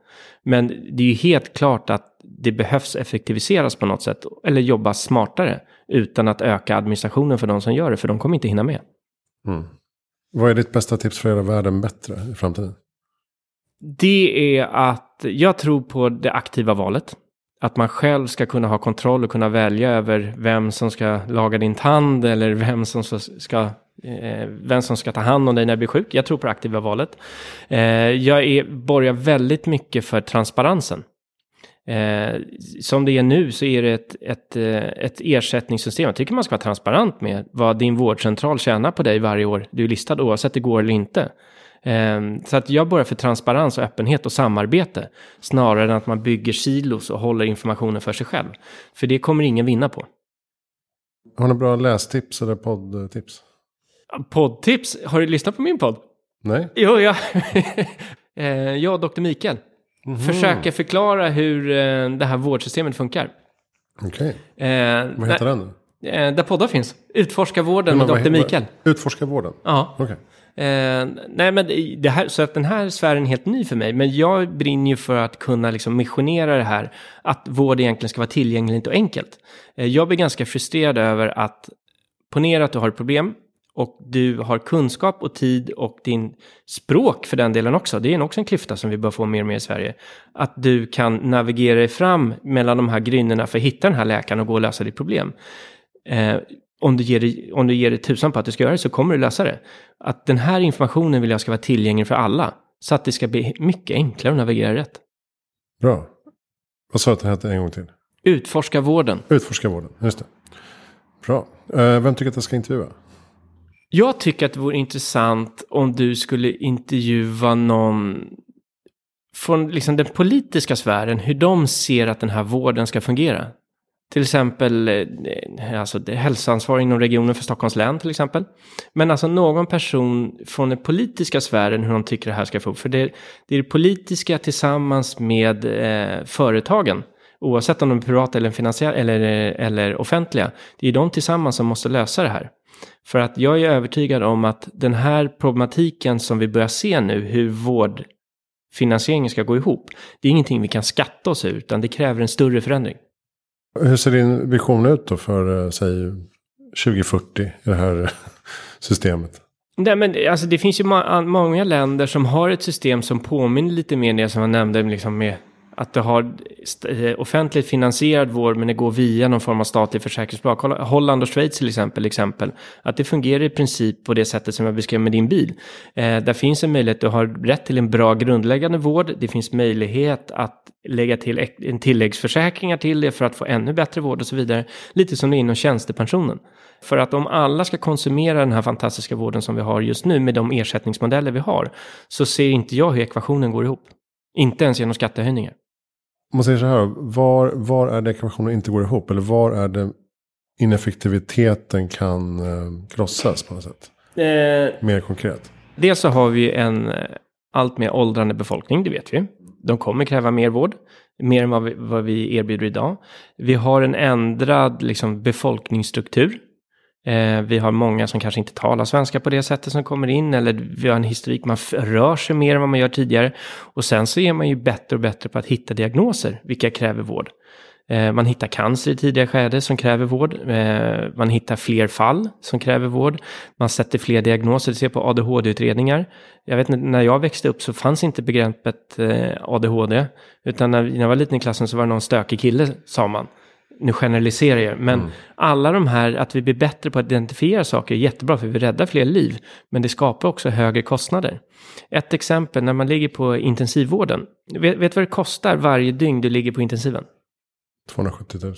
Men 0.44 0.68
det 0.68 1.04
är 1.04 1.08
ju 1.08 1.14
helt 1.14 1.54
klart 1.54 1.90
att 1.90 2.06
det 2.24 2.52
behövs 2.52 2.96
effektiviseras 2.96 3.76
på 3.76 3.86
något 3.86 4.02
sätt 4.02 4.26
eller 4.44 4.62
jobbas 4.62 5.02
smartare 5.02 5.60
utan 5.90 6.28
att 6.28 6.42
öka 6.42 6.78
administrationen 6.78 7.38
för 7.38 7.48
de 7.48 7.62
som 7.62 7.74
gör 7.74 7.92
det, 7.92 7.98
för 7.98 8.08
de 8.08 8.20
kommer 8.20 8.36
inte 8.36 8.48
hinna 8.48 8.64
med. 8.64 8.82
Mm. 9.48 9.64
Vad 10.32 10.50
är 10.52 10.56
ditt 10.56 10.72
bästa 10.72 10.98
tips 10.98 11.20
för 11.20 11.30
att 11.30 11.36
göra 11.36 11.56
världen 11.56 11.82
bättre 11.82 12.16
i 12.32 12.36
framtiden? 12.36 12.74
Det 13.98 14.58
är 14.58 14.66
att 14.66 15.22
jag 15.24 15.58
tror 15.58 15.82
på 15.82 16.10
det 16.10 16.32
aktiva 16.32 16.74
valet. 16.74 17.16
Att 17.62 17.78
man 17.78 17.88
själv 17.88 18.28
ska 18.28 18.46
kunna 18.46 18.68
ha 18.68 18.78
kontroll 18.78 19.24
och 19.24 19.32
kunna 19.32 19.50
välja 19.50 19.90
över 19.90 20.34
vem 20.38 20.72
som 20.72 20.92
ska 20.92 21.20
laga 21.28 21.58
din 21.58 21.76
tand 21.76 22.26
eller 22.26 22.54
vem 22.54 22.86
som 22.86 23.04
ska 23.20 23.70
Eh, 24.04 24.48
vem 24.48 24.82
som 24.82 24.98
ska 24.98 25.12
ta 25.12 25.22
hand 25.22 25.50
om 25.50 25.56
dig 25.56 25.66
när 25.66 25.74
du 25.74 25.78
blir 25.78 25.88
sjuk. 25.88 26.14
Jag 26.14 26.26
tror 26.26 26.38
på 26.38 26.48
det 26.48 26.52
aktiva 26.52 26.80
valet. 26.80 27.18
Eh, 27.68 27.80
jag 28.10 28.44
är, 28.44 28.64
borgar 28.64 29.14
väldigt 29.14 29.66
mycket 29.66 30.06
för 30.06 30.22
transparensen. 30.22 31.04
Eh, 31.90 32.42
som 32.82 33.06
det 33.06 33.18
är 33.18 33.24
nu 33.24 33.52
så 33.52 33.66
är 33.66 33.82
det 33.82 33.92
ett, 33.92 34.16
ett, 34.22 34.56
ett 34.56 35.22
ersättningssystem. 35.24 36.06
Jag 36.06 36.16
tycker 36.16 36.34
man 36.34 36.44
ska 36.44 36.54
vara 36.54 36.62
transparent 36.62 37.22
med 37.22 37.50
vad 37.52 37.80
din 37.80 37.96
vårdcentral 37.96 38.60
tjänar 38.60 38.92
på 38.92 39.04
dig 39.04 39.20
varje 39.20 39.46
år 39.46 39.68
du 39.72 39.84
är 39.84 39.88
listad 39.88 40.22
oavsett 40.22 40.54
det 40.54 40.60
går 40.60 40.80
eller 40.80 40.94
inte. 40.94 41.32
Så 42.46 42.58
att 42.58 42.70
jag 42.70 42.88
borgar 42.88 43.04
för 43.04 43.16
transparens 43.16 43.78
och 43.78 43.84
öppenhet 43.84 44.26
och 44.26 44.32
samarbete 44.32 45.10
snarare 45.40 45.84
än 45.84 45.98
att 45.98 46.08
man 46.08 46.24
bygger 46.24 46.54
silos 46.54 47.10
och 47.10 47.20
håller 47.20 47.46
informationen 47.46 48.02
för 48.02 48.14
sig 48.14 48.26
själv. 48.26 48.50
För 48.96 49.08
det 49.08 49.20
kommer 49.20 49.44
ingen 49.44 49.66
vinna 49.66 49.90
på. 49.90 50.06
Har 51.38 51.48
ni 51.48 51.54
bra 51.54 51.76
lästips 51.76 52.42
eller 52.42 52.56
poddtips? 52.56 53.42
Poddtips? 54.30 54.98
Har 55.06 55.20
du 55.20 55.26
lyssnat 55.26 55.56
på 55.56 55.62
min 55.62 55.78
podd? 55.78 55.98
Nej. 56.44 56.70
Jo, 56.76 57.00
ja. 57.00 57.16
Eh, 58.36 58.76
jag 58.76 58.94
och 58.94 59.00
Dr. 59.00 59.22
Mikael 59.22 59.58
mm 60.10 60.20
försöker 60.20 60.72
förklara 60.72 61.30
hur 61.30 61.70
eh, 61.70 62.10
det 62.10 62.26
här 62.26 62.38
vårdsystemet 62.38 62.96
funkar. 62.96 63.32
Okej. 64.02 64.36
Eh, 64.58 65.08
vad 65.18 65.30
heter 65.30 65.46
den? 65.46 65.72
Där 66.36 66.44
poddar 66.44 66.68
finns. 66.68 66.96
Utforska 67.14 67.62
vården 67.64 67.98
med 67.98 68.08
Dr. 68.08 68.30
Mikael. 68.30 68.66
Utforska 68.84 69.26
vården? 69.26 69.54
Ja. 69.64 69.96
Okay. 70.00 70.16
Eh, 70.60 71.08
nej, 71.30 71.52
men 71.52 71.68
det 72.02 72.10
här, 72.10 72.28
så 72.28 72.42
att 72.42 72.54
den 72.54 72.66
här 72.66 72.90
sfären 72.90 73.24
är 73.24 73.28
helt 73.28 73.46
ny 73.46 73.66
för 73.66 73.76
mig. 73.76 73.94
Men 73.94 74.16
jag 74.16 74.58
brinner 74.58 74.90
ju 74.90 74.96
för 74.96 75.16
att 75.16 75.40
kunna 75.40 75.72
liksom 75.72 75.96
missionera 75.96 76.58
det 76.58 76.64
här. 76.64 76.92
Att 77.22 77.46
vård 77.50 77.80
egentligen 77.80 78.10
ska 78.10 78.22
vara 78.22 78.28
tillgängligt 78.28 78.88
och 78.88 78.94
enkelt. 78.94 79.38
Eh, 79.78 79.86
jag 79.86 80.08
blir 80.08 80.18
ganska 80.18 80.46
frustrerad 80.46 80.98
över 80.98 81.40
att 81.40 81.70
ponera 82.32 82.66
att 82.66 82.72
du 82.72 82.80
har 82.80 82.88
ett 82.88 82.98
problem 82.98 83.36
och 83.80 83.98
du 84.00 84.38
har 84.38 84.60
kunskap 84.60 85.24
och 85.24 85.36
tid 85.36 85.70
och 85.70 85.98
din 86.04 86.34
språk 86.66 87.26
för 87.26 87.38
den 87.38 87.54
delen 87.54 87.76
också. 87.76 88.00
Det 88.00 88.14
är 88.14 88.22
också 88.22 88.40
en 88.40 88.46
klyfta 88.46 88.76
som 88.76 88.90
vi 88.90 88.98
bör 88.98 89.12
få 89.12 89.26
mer 89.26 89.42
och 89.42 89.48
mer 89.48 89.56
i 89.56 89.60
Sverige. 89.60 89.96
Att 90.34 90.54
du 90.56 90.88
kan 90.88 91.16
navigera 91.16 91.80
dig 91.80 91.88
fram 91.88 92.34
mellan 92.44 92.78
de 92.78 92.90
här 92.90 93.00
grynnorna 93.00 93.48
för 93.48 93.58
att 93.58 93.64
hitta 93.64 93.90
den 93.90 93.98
här 93.98 94.06
läkaren 94.06 94.40
och 94.40 94.48
gå 94.48 94.54
och 94.54 94.62
lösa 94.62 94.84
ditt 94.84 94.96
problem. 94.96 95.34
Eh, 96.10 96.36
om, 96.82 96.98
du 96.98 97.04
ger 97.04 97.20
dig, 97.20 97.52
om 97.54 97.68
du 97.68 97.74
ger 97.74 97.90
dig 97.90 98.02
tusan 98.02 98.32
på 98.32 98.40
att 98.40 98.46
du 98.46 98.52
ska 98.52 98.64
göra 98.64 98.72
det 98.72 98.78
så 98.78 98.90
kommer 98.90 99.14
du 99.14 99.20
lösa 99.22 99.44
det. 99.44 99.60
Att 100.00 100.26
den 100.26 100.38
här 100.38 100.60
informationen 100.60 101.22
vill 101.22 101.32
jag 101.32 101.42
ska 101.42 101.52
vara 101.52 101.62
tillgänglig 101.62 102.08
för 102.08 102.16
alla. 102.16 102.54
Så 102.80 102.96
att 102.96 103.06
det 103.06 103.12
ska 103.12 103.28
bli 103.28 103.54
mycket 103.60 103.96
enklare 103.96 104.34
att 104.34 104.38
navigera 104.38 104.76
rätt. 104.76 105.00
Bra. 105.82 106.08
Vad 106.94 107.02
sa 107.02 107.12
du 107.12 107.14
att 107.14 107.20
det 107.20 107.28
hette 107.28 107.52
en 107.52 107.60
gång 107.60 107.72
till? 107.72 107.92
Utforska 108.24 108.82
vården. 108.82 109.20
Utforska 109.30 109.70
vården, 109.70 109.90
just 110.00 110.20
det. 110.20 110.26
Bra. 111.26 111.48
Eh, 111.74 112.00
vem 112.00 112.16
tycker 112.16 112.30
att 112.30 112.36
jag 112.36 112.44
ska 112.44 112.56
intervjua? 112.56 112.88
Jag 113.90 114.20
tycker 114.20 114.46
att 114.46 114.54
det 114.54 114.60
vore 114.60 114.78
intressant 114.78 115.64
om 115.70 115.92
du 115.92 116.16
skulle 116.16 116.52
intervjua 116.52 117.56
någon 117.56 118.28
från 119.36 119.72
liksom 119.72 119.96
den 119.96 120.06
politiska 120.06 120.76
sfären, 120.76 121.20
hur 121.20 121.34
de 121.34 121.68
ser 121.68 122.08
att 122.08 122.20
den 122.20 122.30
här 122.30 122.44
vården 122.44 122.88
ska 122.88 123.02
fungera. 123.02 123.48
Till 124.14 124.22
exempel 124.22 124.88
eh, 124.88 125.80
alltså 125.80 126.00
det 126.00 126.16
hälsoansvarig 126.16 126.84
inom 126.84 127.00
regionen 127.00 127.36
för 127.36 127.44
Stockholms 127.44 127.76
län 127.76 128.00
till 128.00 128.10
exempel. 128.10 128.46
Men 128.94 129.12
alltså 129.12 129.28
någon 129.28 129.66
person 129.66 130.40
från 130.48 130.70
den 130.70 130.78
politiska 130.78 131.42
sfären 131.42 131.84
hur 131.84 131.94
de 131.94 132.04
tycker 132.04 132.30
det 132.30 132.36
här 132.36 132.46
ska 132.46 132.60
få. 132.60 132.74
För 132.74 132.90
det, 132.90 133.14
det 133.48 133.56
är 133.56 133.64
det 133.64 133.70
politiska 133.70 134.38
tillsammans 134.38 135.20
med 135.20 135.66
eh, 135.66 136.26
företagen. 136.26 137.04
Oavsett 137.40 137.82
om 137.82 137.90
de 137.90 137.98
är 137.98 138.02
privata 138.02 138.38
eller, 138.38 138.52
finansiella, 138.52 138.98
eller, 138.98 139.20
eh, 139.20 139.66
eller 139.66 140.02
offentliga. 140.02 140.52
Det 140.80 140.88
är 140.88 140.92
de 140.92 141.10
tillsammans 141.10 141.56
som 141.56 141.66
måste 141.66 141.90
lösa 141.90 142.24
det 142.24 142.30
här. 142.30 142.50
För 143.06 143.20
att 143.20 143.38
jag 143.38 143.62
är 143.62 143.70
övertygad 143.70 144.24
om 144.24 144.46
att 144.46 144.68
den 144.74 144.94
här 144.94 145.28
problematiken 145.28 146.20
som 146.20 146.40
vi 146.40 146.48
börjar 146.48 146.68
se 146.68 147.02
nu, 147.02 147.22
hur 147.22 147.50
vård 147.50 148.04
finansieringen 148.74 149.30
ska 149.30 149.44
gå 149.44 149.58
ihop. 149.58 149.90
Det 150.22 150.28
är 150.28 150.32
ingenting 150.32 150.62
vi 150.62 150.68
kan 150.68 150.84
skatta 150.84 151.30
oss 151.30 151.46
ur, 151.46 151.54
utan 151.54 151.82
det 151.82 151.88
kräver 151.88 152.22
en 152.22 152.28
större 152.28 152.62
förändring. 152.62 152.96
Hur 153.80 153.96
ser 153.96 154.12
din 154.12 154.50
vision 154.50 154.86
ut 154.86 155.08
då 155.08 155.18
för, 155.18 155.66
eh, 155.66 155.70
säg, 155.70 155.90
2040 156.84 157.44
i 157.44 157.52
det 157.64 157.76
här 157.76 158.12
systemet? 158.80 159.42
Nej, 159.78 159.96
men 159.96 160.16
alltså, 160.30 160.48
det 160.48 160.58
finns 160.58 160.80
ju 160.80 160.84
ma- 160.84 161.26
många 161.26 161.64
länder 161.64 162.06
som 162.06 162.26
har 162.26 162.50
ett 162.50 162.62
system 162.62 163.02
som 163.02 163.20
påminner 163.20 163.72
lite 163.72 163.96
mer 163.96 164.14
det 164.14 164.30
som 164.30 164.42
jag 164.42 164.50
nämnde 164.50 164.84
liksom 164.84 165.18
med 165.18 165.36
att 165.80 165.94
du 165.94 166.00
har 166.00 166.32
eh, 166.90 167.20
offentligt 167.20 167.68
finansierad 167.68 168.32
vård 168.32 168.58
men 168.58 168.68
det 168.68 168.74
går 168.74 168.92
via 168.92 169.28
någon 169.28 169.40
form 169.40 169.60
av 169.60 169.64
statlig 169.64 170.02
försäkringsbolag. 170.02 170.56
Holland 170.56 171.24
och 171.24 171.30
Schweiz 171.30 171.58
till 171.58 171.68
exempel, 171.68 172.06
exempel. 172.06 172.52
Att 172.84 172.98
det 172.98 173.04
fungerar 173.04 173.44
i 173.44 173.50
princip 173.50 174.04
på 174.04 174.14
det 174.14 174.26
sättet 174.26 174.56
som 174.56 174.66
jag 174.66 174.76
beskrev 174.76 175.02
med 175.02 175.12
din 175.12 175.28
bil. 175.28 175.54
Eh, 175.96 176.18
där 176.18 176.34
finns 176.34 176.64
en 176.64 176.72
möjlighet, 176.72 177.02
du 177.02 177.08
har 177.08 177.46
rätt 177.46 177.66
till 177.66 177.78
en 177.78 177.90
bra 177.90 178.14
grundläggande 178.14 178.78
vård. 178.78 179.14
Det 179.20 179.28
finns 179.28 179.54
möjlighet 179.54 180.32
att 180.32 180.64
lägga 180.90 181.18
till 181.18 181.48
en 181.62 181.80
tilläggsförsäkringar 181.80 182.78
till 182.78 183.02
det 183.02 183.12
för 183.12 183.26
att 183.26 183.36
få 183.36 183.46
ännu 183.46 183.74
bättre 183.74 184.02
vård 184.02 184.22
och 184.22 184.28
så 184.28 184.36
vidare. 184.36 184.66
Lite 184.94 185.18
som 185.18 185.30
det 185.32 185.38
är 185.38 185.40
inom 185.40 185.56
tjänstepensionen. 185.56 186.40
För 186.82 186.98
att 186.98 187.14
om 187.14 187.28
alla 187.28 187.66
ska 187.66 187.78
konsumera 187.78 188.40
den 188.40 188.52
här 188.52 188.62
fantastiska 188.62 189.16
vården 189.16 189.42
som 189.42 189.56
vi 189.56 189.62
har 189.62 189.82
just 189.82 190.06
nu 190.06 190.20
med 190.20 190.34
de 190.34 190.52
ersättningsmodeller 190.52 191.32
vi 191.32 191.40
har 191.40 191.72
så 192.08 192.26
ser 192.26 192.50
inte 192.50 192.76
jag 192.76 192.92
hur 192.92 193.02
ekvationen 193.02 193.52
går 193.52 193.66
ihop. 193.66 193.84
Inte 194.38 194.66
ens 194.66 194.80
genom 194.80 194.94
skattehöjningar. 194.94 195.54
Om 196.34 196.38
man 196.38 196.44
säger 196.44 196.58
så 196.58 196.66
här, 196.66 196.92
var, 196.96 197.52
var 197.56 197.88
är 197.88 198.02
det 198.02 198.12
ekvationen 198.12 198.54
inte 198.54 198.72
går 198.72 198.84
ihop? 198.84 199.12
Eller 199.12 199.22
var 199.22 199.52
är 199.52 199.68
det 199.68 199.90
ineffektiviteten 200.60 201.88
kan 201.88 202.40
eh, 202.40 202.88
krossas 202.90 203.44
på 203.44 203.54
något 203.54 203.64
sätt? 203.64 203.92
Eh, 204.16 204.86
Mer 204.86 205.02
konkret. 205.08 205.52
Dels 205.76 206.00
så 206.00 206.10
har 206.10 206.30
vi 206.30 206.52
en 206.52 206.88
eh, 206.88 206.94
allt 207.54 207.78
mer 207.78 207.92
åldrande 207.92 208.34
befolkning, 208.34 208.84
det 208.84 208.90
vet 208.90 209.14
vi. 209.14 209.26
De 209.64 209.78
kommer 209.78 210.06
kräva 210.06 210.32
mer 210.32 210.50
vård, 210.50 210.76
mer 211.24 211.44
än 211.44 211.50
vad 211.50 211.64
vi, 211.64 211.74
vad 211.78 212.04
vi 212.04 212.36
erbjuder 212.36 212.66
idag. 212.66 212.98
Vi 213.38 213.54
har 213.54 213.82
en 213.82 213.96
ändrad 213.96 214.82
liksom, 214.84 215.22
befolkningsstruktur. 215.24 216.40
Eh, 217.06 217.42
vi 217.42 217.58
har 217.58 217.72
många 217.72 218.08
som 218.08 218.20
kanske 218.20 218.40
inte 218.40 218.54
talar 218.54 218.86
svenska 218.86 219.20
på 219.20 219.30
det 219.30 219.44
sättet 219.44 219.74
som 219.74 219.84
kommer 219.84 220.08
in. 220.08 220.34
Eller 220.34 220.54
vi 220.54 220.90
har 220.90 220.96
en 220.96 221.04
historik, 221.04 221.46
man 221.46 221.58
rör 221.72 222.16
sig 222.16 222.36
mer 222.36 222.56
än 222.56 222.62
vad 222.62 222.70
man 222.70 222.80
gör 222.80 222.90
tidigare. 222.90 223.34
Och 223.74 223.86
sen 223.86 224.08
så 224.08 224.20
är 224.20 224.34
man 224.34 224.50
ju 224.50 224.56
bättre 224.56 224.96
och 224.96 225.00
bättre 225.00 225.30
på 225.30 225.40
att 225.40 225.46
hitta 225.46 225.74
diagnoser, 225.74 226.42
vilka 226.44 226.70
kräver 226.70 227.04
vård. 227.04 227.30
Eh, 227.90 228.12
man 228.12 228.26
hittar 228.26 228.48
cancer 228.48 228.92
i 228.92 228.96
tidiga 228.96 229.28
skede 229.28 229.62
som 229.62 229.78
kräver 229.78 230.06
vård. 230.06 230.34
Eh, 230.50 231.16
man 231.16 231.30
hittar 231.30 231.56
fler 231.56 231.88
fall 231.88 232.30
som 232.42 232.60
kräver 232.60 232.88
vård. 232.88 233.22
Man 233.60 233.70
sätter 233.70 234.00
fler 234.00 234.22
diagnoser. 234.22 234.72
Du 234.72 234.76
ser 234.76 234.90
på 234.90 235.04
ADHD-utredningar. 235.10 236.06
Jag 236.46 236.58
vet 236.58 236.68
när 236.68 237.02
jag 237.02 237.20
växte 237.20 237.50
upp 237.50 237.62
så 237.62 237.74
fanns 237.74 238.04
inte 238.04 238.22
begreppet 238.22 239.00
ADHD. 239.42 240.06
Utan 240.46 240.72
när 240.72 240.84
jag 240.84 241.08
var 241.08 241.16
liten 241.16 241.38
i 241.38 241.40
klassen 241.40 241.68
så 241.68 241.78
var 241.78 241.84
det 241.84 241.90
någon 241.90 242.02
stökig 242.02 242.40
kille, 242.40 242.68
sa 242.86 243.08
man 243.08 243.28
nu 243.80 243.94
generaliserar 243.94 244.60
jag, 244.60 244.80
men 244.80 245.00
mm. 245.00 245.12
alla 245.36 245.72
de 245.72 245.88
här, 245.88 246.14
att 246.14 246.36
vi 246.36 246.42
blir 246.42 246.54
bättre 246.54 246.92
på 246.92 247.00
att 247.00 247.06
identifiera 247.06 247.64
saker 247.64 247.96
är 247.96 248.00
jättebra 248.00 248.38
för 248.38 248.48
vi 248.48 248.60
räddar 248.60 248.86
fler 248.86 249.06
liv. 249.06 249.38
Men 249.72 249.82
det 249.82 249.90
skapar 249.90 250.30
också 250.30 250.50
högre 250.50 250.82
kostnader. 250.82 251.40
Ett 251.92 252.14
exempel, 252.14 252.64
när 252.64 252.74
man 252.74 252.88
ligger 252.88 253.08
på 253.08 253.38
intensivvården. 253.38 254.26
Vet, 254.60 254.78
vet 254.78 254.96
vad 254.96 255.06
det 255.06 255.10
kostar 255.10 255.56
varje 255.56 255.92
dygn 255.92 256.22
du 256.22 256.30
ligger 256.30 256.52
på 256.52 256.62
intensiven? 256.62 257.04
270 257.90 258.40
000. 258.44 258.56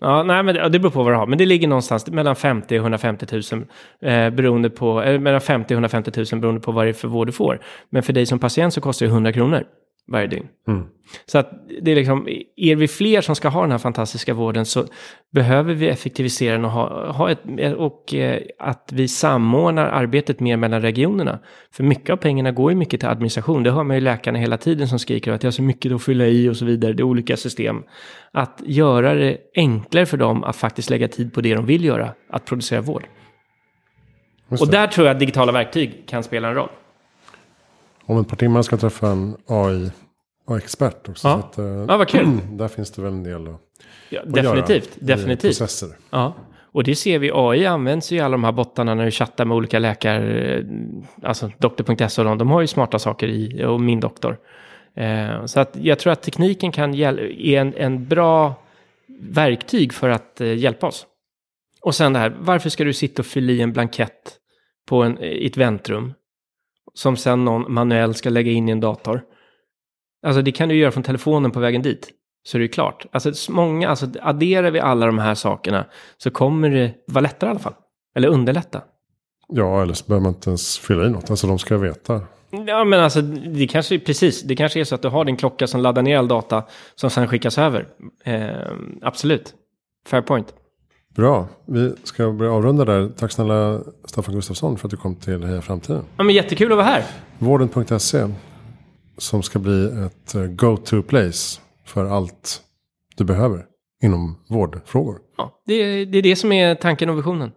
Ja, 0.00 0.22
nej, 0.22 0.42
men 0.42 0.54
det, 0.54 0.68
det 0.68 0.78
beror 0.78 0.90
på 0.90 1.02
vad 1.02 1.12
du 1.12 1.16
har. 1.16 1.26
Men 1.26 1.38
det 1.38 1.46
ligger 1.46 1.68
någonstans 1.68 2.06
mellan 2.06 2.36
50 2.36 2.78
och 2.78 2.82
150 2.82 3.26
000. 3.52 3.66
Eh, 4.02 4.30
beroende 4.30 4.70
på, 4.70 5.02
eh, 5.02 5.20
mellan 5.20 5.40
50 5.40 5.74
och 5.74 5.76
150 5.76 6.12
000 6.32 6.40
beroende 6.40 6.60
på 6.60 6.72
vad 6.72 6.86
det 6.86 6.88
är 6.88 6.92
för 6.92 7.08
vård 7.08 7.28
du 7.28 7.32
får. 7.32 7.60
Men 7.90 8.02
för 8.02 8.12
dig 8.12 8.26
som 8.26 8.38
patient 8.38 8.74
så 8.74 8.80
kostar 8.80 9.06
det 9.06 9.12
100 9.12 9.32
kronor 9.32 9.64
varje 10.06 10.26
dygn. 10.26 10.48
Mm. 10.68 10.84
Så 11.26 11.38
att 11.38 11.50
det 11.82 11.90
är 11.90 11.94
liksom, 11.94 12.28
är 12.56 12.76
vi 12.76 12.88
fler 12.88 13.20
som 13.20 13.36
ska 13.36 13.48
ha 13.48 13.60
den 13.60 13.70
här 13.70 13.78
fantastiska 13.78 14.34
vården 14.34 14.64
så 14.64 14.84
behöver 15.32 15.74
vi 15.74 15.88
effektivisera 15.88 16.52
den 16.52 16.64
och, 16.64 16.70
ha, 16.70 17.12
ha 17.12 17.30
ett, 17.30 17.74
och 17.76 18.14
eh, 18.14 18.42
att 18.58 18.90
vi 18.92 19.08
samordnar 19.08 19.86
arbetet 19.86 20.40
mer 20.40 20.56
mellan 20.56 20.82
regionerna. 20.82 21.38
För 21.72 21.84
mycket 21.84 22.10
av 22.10 22.16
pengarna 22.16 22.52
går 22.52 22.70
ju 22.70 22.76
mycket 22.76 23.00
till 23.00 23.08
administration. 23.08 23.62
Det 23.62 23.70
hör 23.70 23.82
man 23.82 23.96
ju 23.96 24.00
läkarna 24.00 24.38
hela 24.38 24.56
tiden 24.56 24.88
som 24.88 24.98
skriker 24.98 25.32
att 25.32 25.42
jag 25.42 25.48
har 25.48 25.52
så 25.52 25.62
mycket 25.62 25.92
att 25.92 26.02
fylla 26.02 26.26
i 26.26 26.48
och 26.48 26.56
så 26.56 26.64
vidare. 26.64 26.92
Det 26.92 27.00
är 27.00 27.04
olika 27.04 27.36
system. 27.36 27.82
Att 28.32 28.62
göra 28.64 29.14
det 29.14 29.38
enklare 29.54 30.06
för 30.06 30.16
dem 30.16 30.44
att 30.44 30.56
faktiskt 30.56 30.90
lägga 30.90 31.08
tid 31.08 31.32
på 31.32 31.40
det 31.40 31.54
de 31.54 31.66
vill 31.66 31.84
göra, 31.84 32.14
att 32.30 32.44
producera 32.44 32.80
vård. 32.80 33.04
Och 34.60 34.70
där 34.70 34.86
tror 34.86 35.06
jag 35.06 35.14
att 35.14 35.20
digitala 35.20 35.52
verktyg 35.52 36.04
kan 36.08 36.22
spela 36.22 36.48
en 36.48 36.54
roll. 36.54 36.70
Om 38.06 38.18
ett 38.20 38.28
par 38.28 38.36
timmar 38.36 38.62
ska 38.62 38.74
jag 38.74 38.80
träffa 38.80 39.08
en 39.08 39.36
AI-expert 39.46 41.08
också. 41.08 41.28
Ja. 41.28 41.40
Så 41.40 41.46
att, 41.46 41.58
äh, 41.58 41.64
ja, 41.64 41.96
vad 41.96 42.08
kul. 42.08 42.38
där 42.50 42.68
finns 42.68 42.90
det 42.90 43.02
väl 43.02 43.12
en 43.12 43.24
del 43.24 43.48
att, 43.48 43.60
ja, 44.10 44.22
Definitivt, 44.24 44.96
göra 44.96 45.16
definitivt. 45.16 45.58
processer. 45.58 45.88
Ja. 46.10 46.34
Och 46.74 46.84
det 46.84 46.94
ser 46.94 47.18
vi, 47.18 47.30
AI 47.34 47.66
används 47.66 48.12
ju 48.12 48.16
i 48.16 48.20
alla 48.20 48.32
de 48.32 48.44
här 48.44 48.52
bottarna 48.52 48.94
när 48.94 49.04
du 49.04 49.10
chattar 49.10 49.44
med 49.44 49.56
olika 49.56 49.78
läkare, 49.78 50.64
alltså 51.22 51.50
doktor.se 51.58 52.22
och 52.22 52.28
de, 52.28 52.38
de 52.38 52.50
har 52.50 52.60
ju 52.60 52.66
smarta 52.66 52.98
saker 52.98 53.26
i, 53.26 53.64
och 53.64 53.80
min 53.80 54.00
doktor. 54.00 54.38
Eh, 54.96 55.44
så 55.46 55.60
att 55.60 55.76
jag 55.76 55.98
tror 55.98 56.12
att 56.12 56.22
tekniken 56.22 56.72
kan 56.72 56.94
är 56.94 57.58
en, 57.58 57.74
en 57.76 58.08
bra 58.08 58.54
verktyg 59.20 59.92
för 59.92 60.08
att 60.08 60.40
eh, 60.40 60.54
hjälpa 60.54 60.86
oss. 60.86 61.06
Och 61.82 61.94
sen 61.94 62.12
det 62.12 62.18
här, 62.18 62.36
varför 62.38 62.70
ska 62.70 62.84
du 62.84 62.92
sitta 62.92 63.22
och 63.22 63.26
fylla 63.26 63.52
i 63.52 63.60
en 63.60 63.72
blankett 63.72 64.36
på 64.88 65.02
en, 65.02 65.18
i 65.22 65.46
ett 65.46 65.56
väntrum? 65.56 66.14
Som 66.94 67.16
sen 67.16 67.44
någon 67.44 67.72
manuellt 67.72 68.16
ska 68.16 68.30
lägga 68.30 68.52
in 68.52 68.68
i 68.68 68.72
en 68.72 68.80
dator. 68.80 69.22
Alltså 70.26 70.42
det 70.42 70.52
kan 70.52 70.68
du 70.68 70.74
göra 70.74 70.90
från 70.90 71.02
telefonen 71.02 71.50
på 71.50 71.60
vägen 71.60 71.82
dit. 71.82 72.10
Så 72.46 72.58
det 72.58 72.64
är 72.64 72.68
klart. 72.68 73.06
Alltså 73.12 73.52
många, 73.52 73.88
alltså 73.88 74.06
adderar 74.22 74.70
vi 74.70 74.80
alla 74.80 75.06
de 75.06 75.18
här 75.18 75.34
sakerna 75.34 75.86
så 76.16 76.30
kommer 76.30 76.70
det 76.70 76.94
vara 77.06 77.22
lättare 77.22 77.48
i 77.48 77.50
alla 77.50 77.60
fall. 77.60 77.74
Eller 78.16 78.28
underlätta. 78.28 78.82
Ja, 79.48 79.82
eller 79.82 79.94
så 79.94 80.04
behöver 80.04 80.22
man 80.22 80.34
inte 80.34 80.50
ens 80.50 80.78
fylla 80.78 81.06
i 81.06 81.10
något. 81.10 81.30
Alltså 81.30 81.46
de 81.46 81.58
ska 81.58 81.78
veta. 81.78 82.20
Ja, 82.66 82.84
men 82.84 83.00
alltså 83.00 83.22
det 83.22 83.66
kanske 83.66 83.94
är 83.94 83.98
precis. 83.98 84.42
Det 84.42 84.56
kanske 84.56 84.80
är 84.80 84.84
så 84.84 84.94
att 84.94 85.02
du 85.02 85.08
har 85.08 85.24
din 85.24 85.36
klocka 85.36 85.66
som 85.66 85.80
laddar 85.80 86.02
ner 86.02 86.18
all 86.18 86.28
data 86.28 86.64
som 86.94 87.10
sen 87.10 87.28
skickas 87.28 87.58
över. 87.58 87.86
Eh, 88.24 88.72
absolut. 89.02 89.54
Fair 90.06 90.22
point. 90.22 90.54
Bra, 91.16 91.48
vi 91.66 91.94
ska 92.04 92.32
börja 92.32 92.52
avrunda 92.52 92.84
där. 92.84 93.08
Tack 93.08 93.32
snälla 93.32 93.80
Staffan 94.04 94.34
Gustafsson 94.34 94.78
för 94.78 94.86
att 94.86 94.90
du 94.90 94.96
kom 94.96 95.14
till 95.14 95.44
Heja 95.44 95.62
Framtiden. 95.62 96.04
Ja, 96.16 96.24
men 96.24 96.34
jättekul 96.34 96.72
att 96.72 96.76
vara 96.76 96.86
här. 96.86 97.04
Vården.se 97.38 98.28
som 99.18 99.42
ska 99.42 99.58
bli 99.58 99.84
ett 100.06 100.34
eh, 100.34 100.46
go-to-place 100.46 101.60
för 101.86 102.04
allt 102.04 102.60
du 103.16 103.24
behöver 103.24 103.64
inom 104.02 104.36
vårdfrågor. 104.48 105.18
Ja, 105.36 105.62
det, 105.66 105.74
är, 105.74 106.06
det 106.06 106.18
är 106.18 106.22
det 106.22 106.36
som 106.36 106.52
är 106.52 106.74
tanken 106.74 107.10
och 107.10 107.18
visionen. 107.18 107.50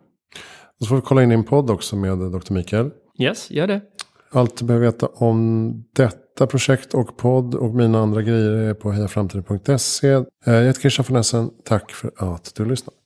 Och 0.79 0.85
så 0.85 0.85
får 0.85 0.95
vi 0.95 1.01
kolla 1.01 1.23
in 1.23 1.29
din 1.29 1.43
podd 1.43 1.69
också 1.69 1.95
med 1.95 2.17
Dr. 2.17 2.53
Mikael. 2.53 2.91
Yes, 3.19 3.51
gör 3.51 3.67
det. 3.67 3.81
Allt 4.31 4.57
du 4.57 4.65
behöver 4.65 4.85
veta 4.85 5.07
om 5.07 5.73
detta 5.95 6.47
projekt 6.47 6.93
och 6.93 7.17
podd 7.17 7.55
och 7.55 7.75
mina 7.75 7.99
andra 7.99 8.21
grejer 8.21 8.51
är 8.51 8.73
på 8.73 8.91
hejaframtiden.se. 8.91 10.07
Jag 10.45 10.63
heter 10.63 10.81
Christian 10.81 11.05
von 11.09 11.17
Essen. 11.17 11.49
Tack 11.65 11.91
för 11.91 12.11
att 12.17 12.55
du 12.55 12.65
lyssnade. 12.65 12.97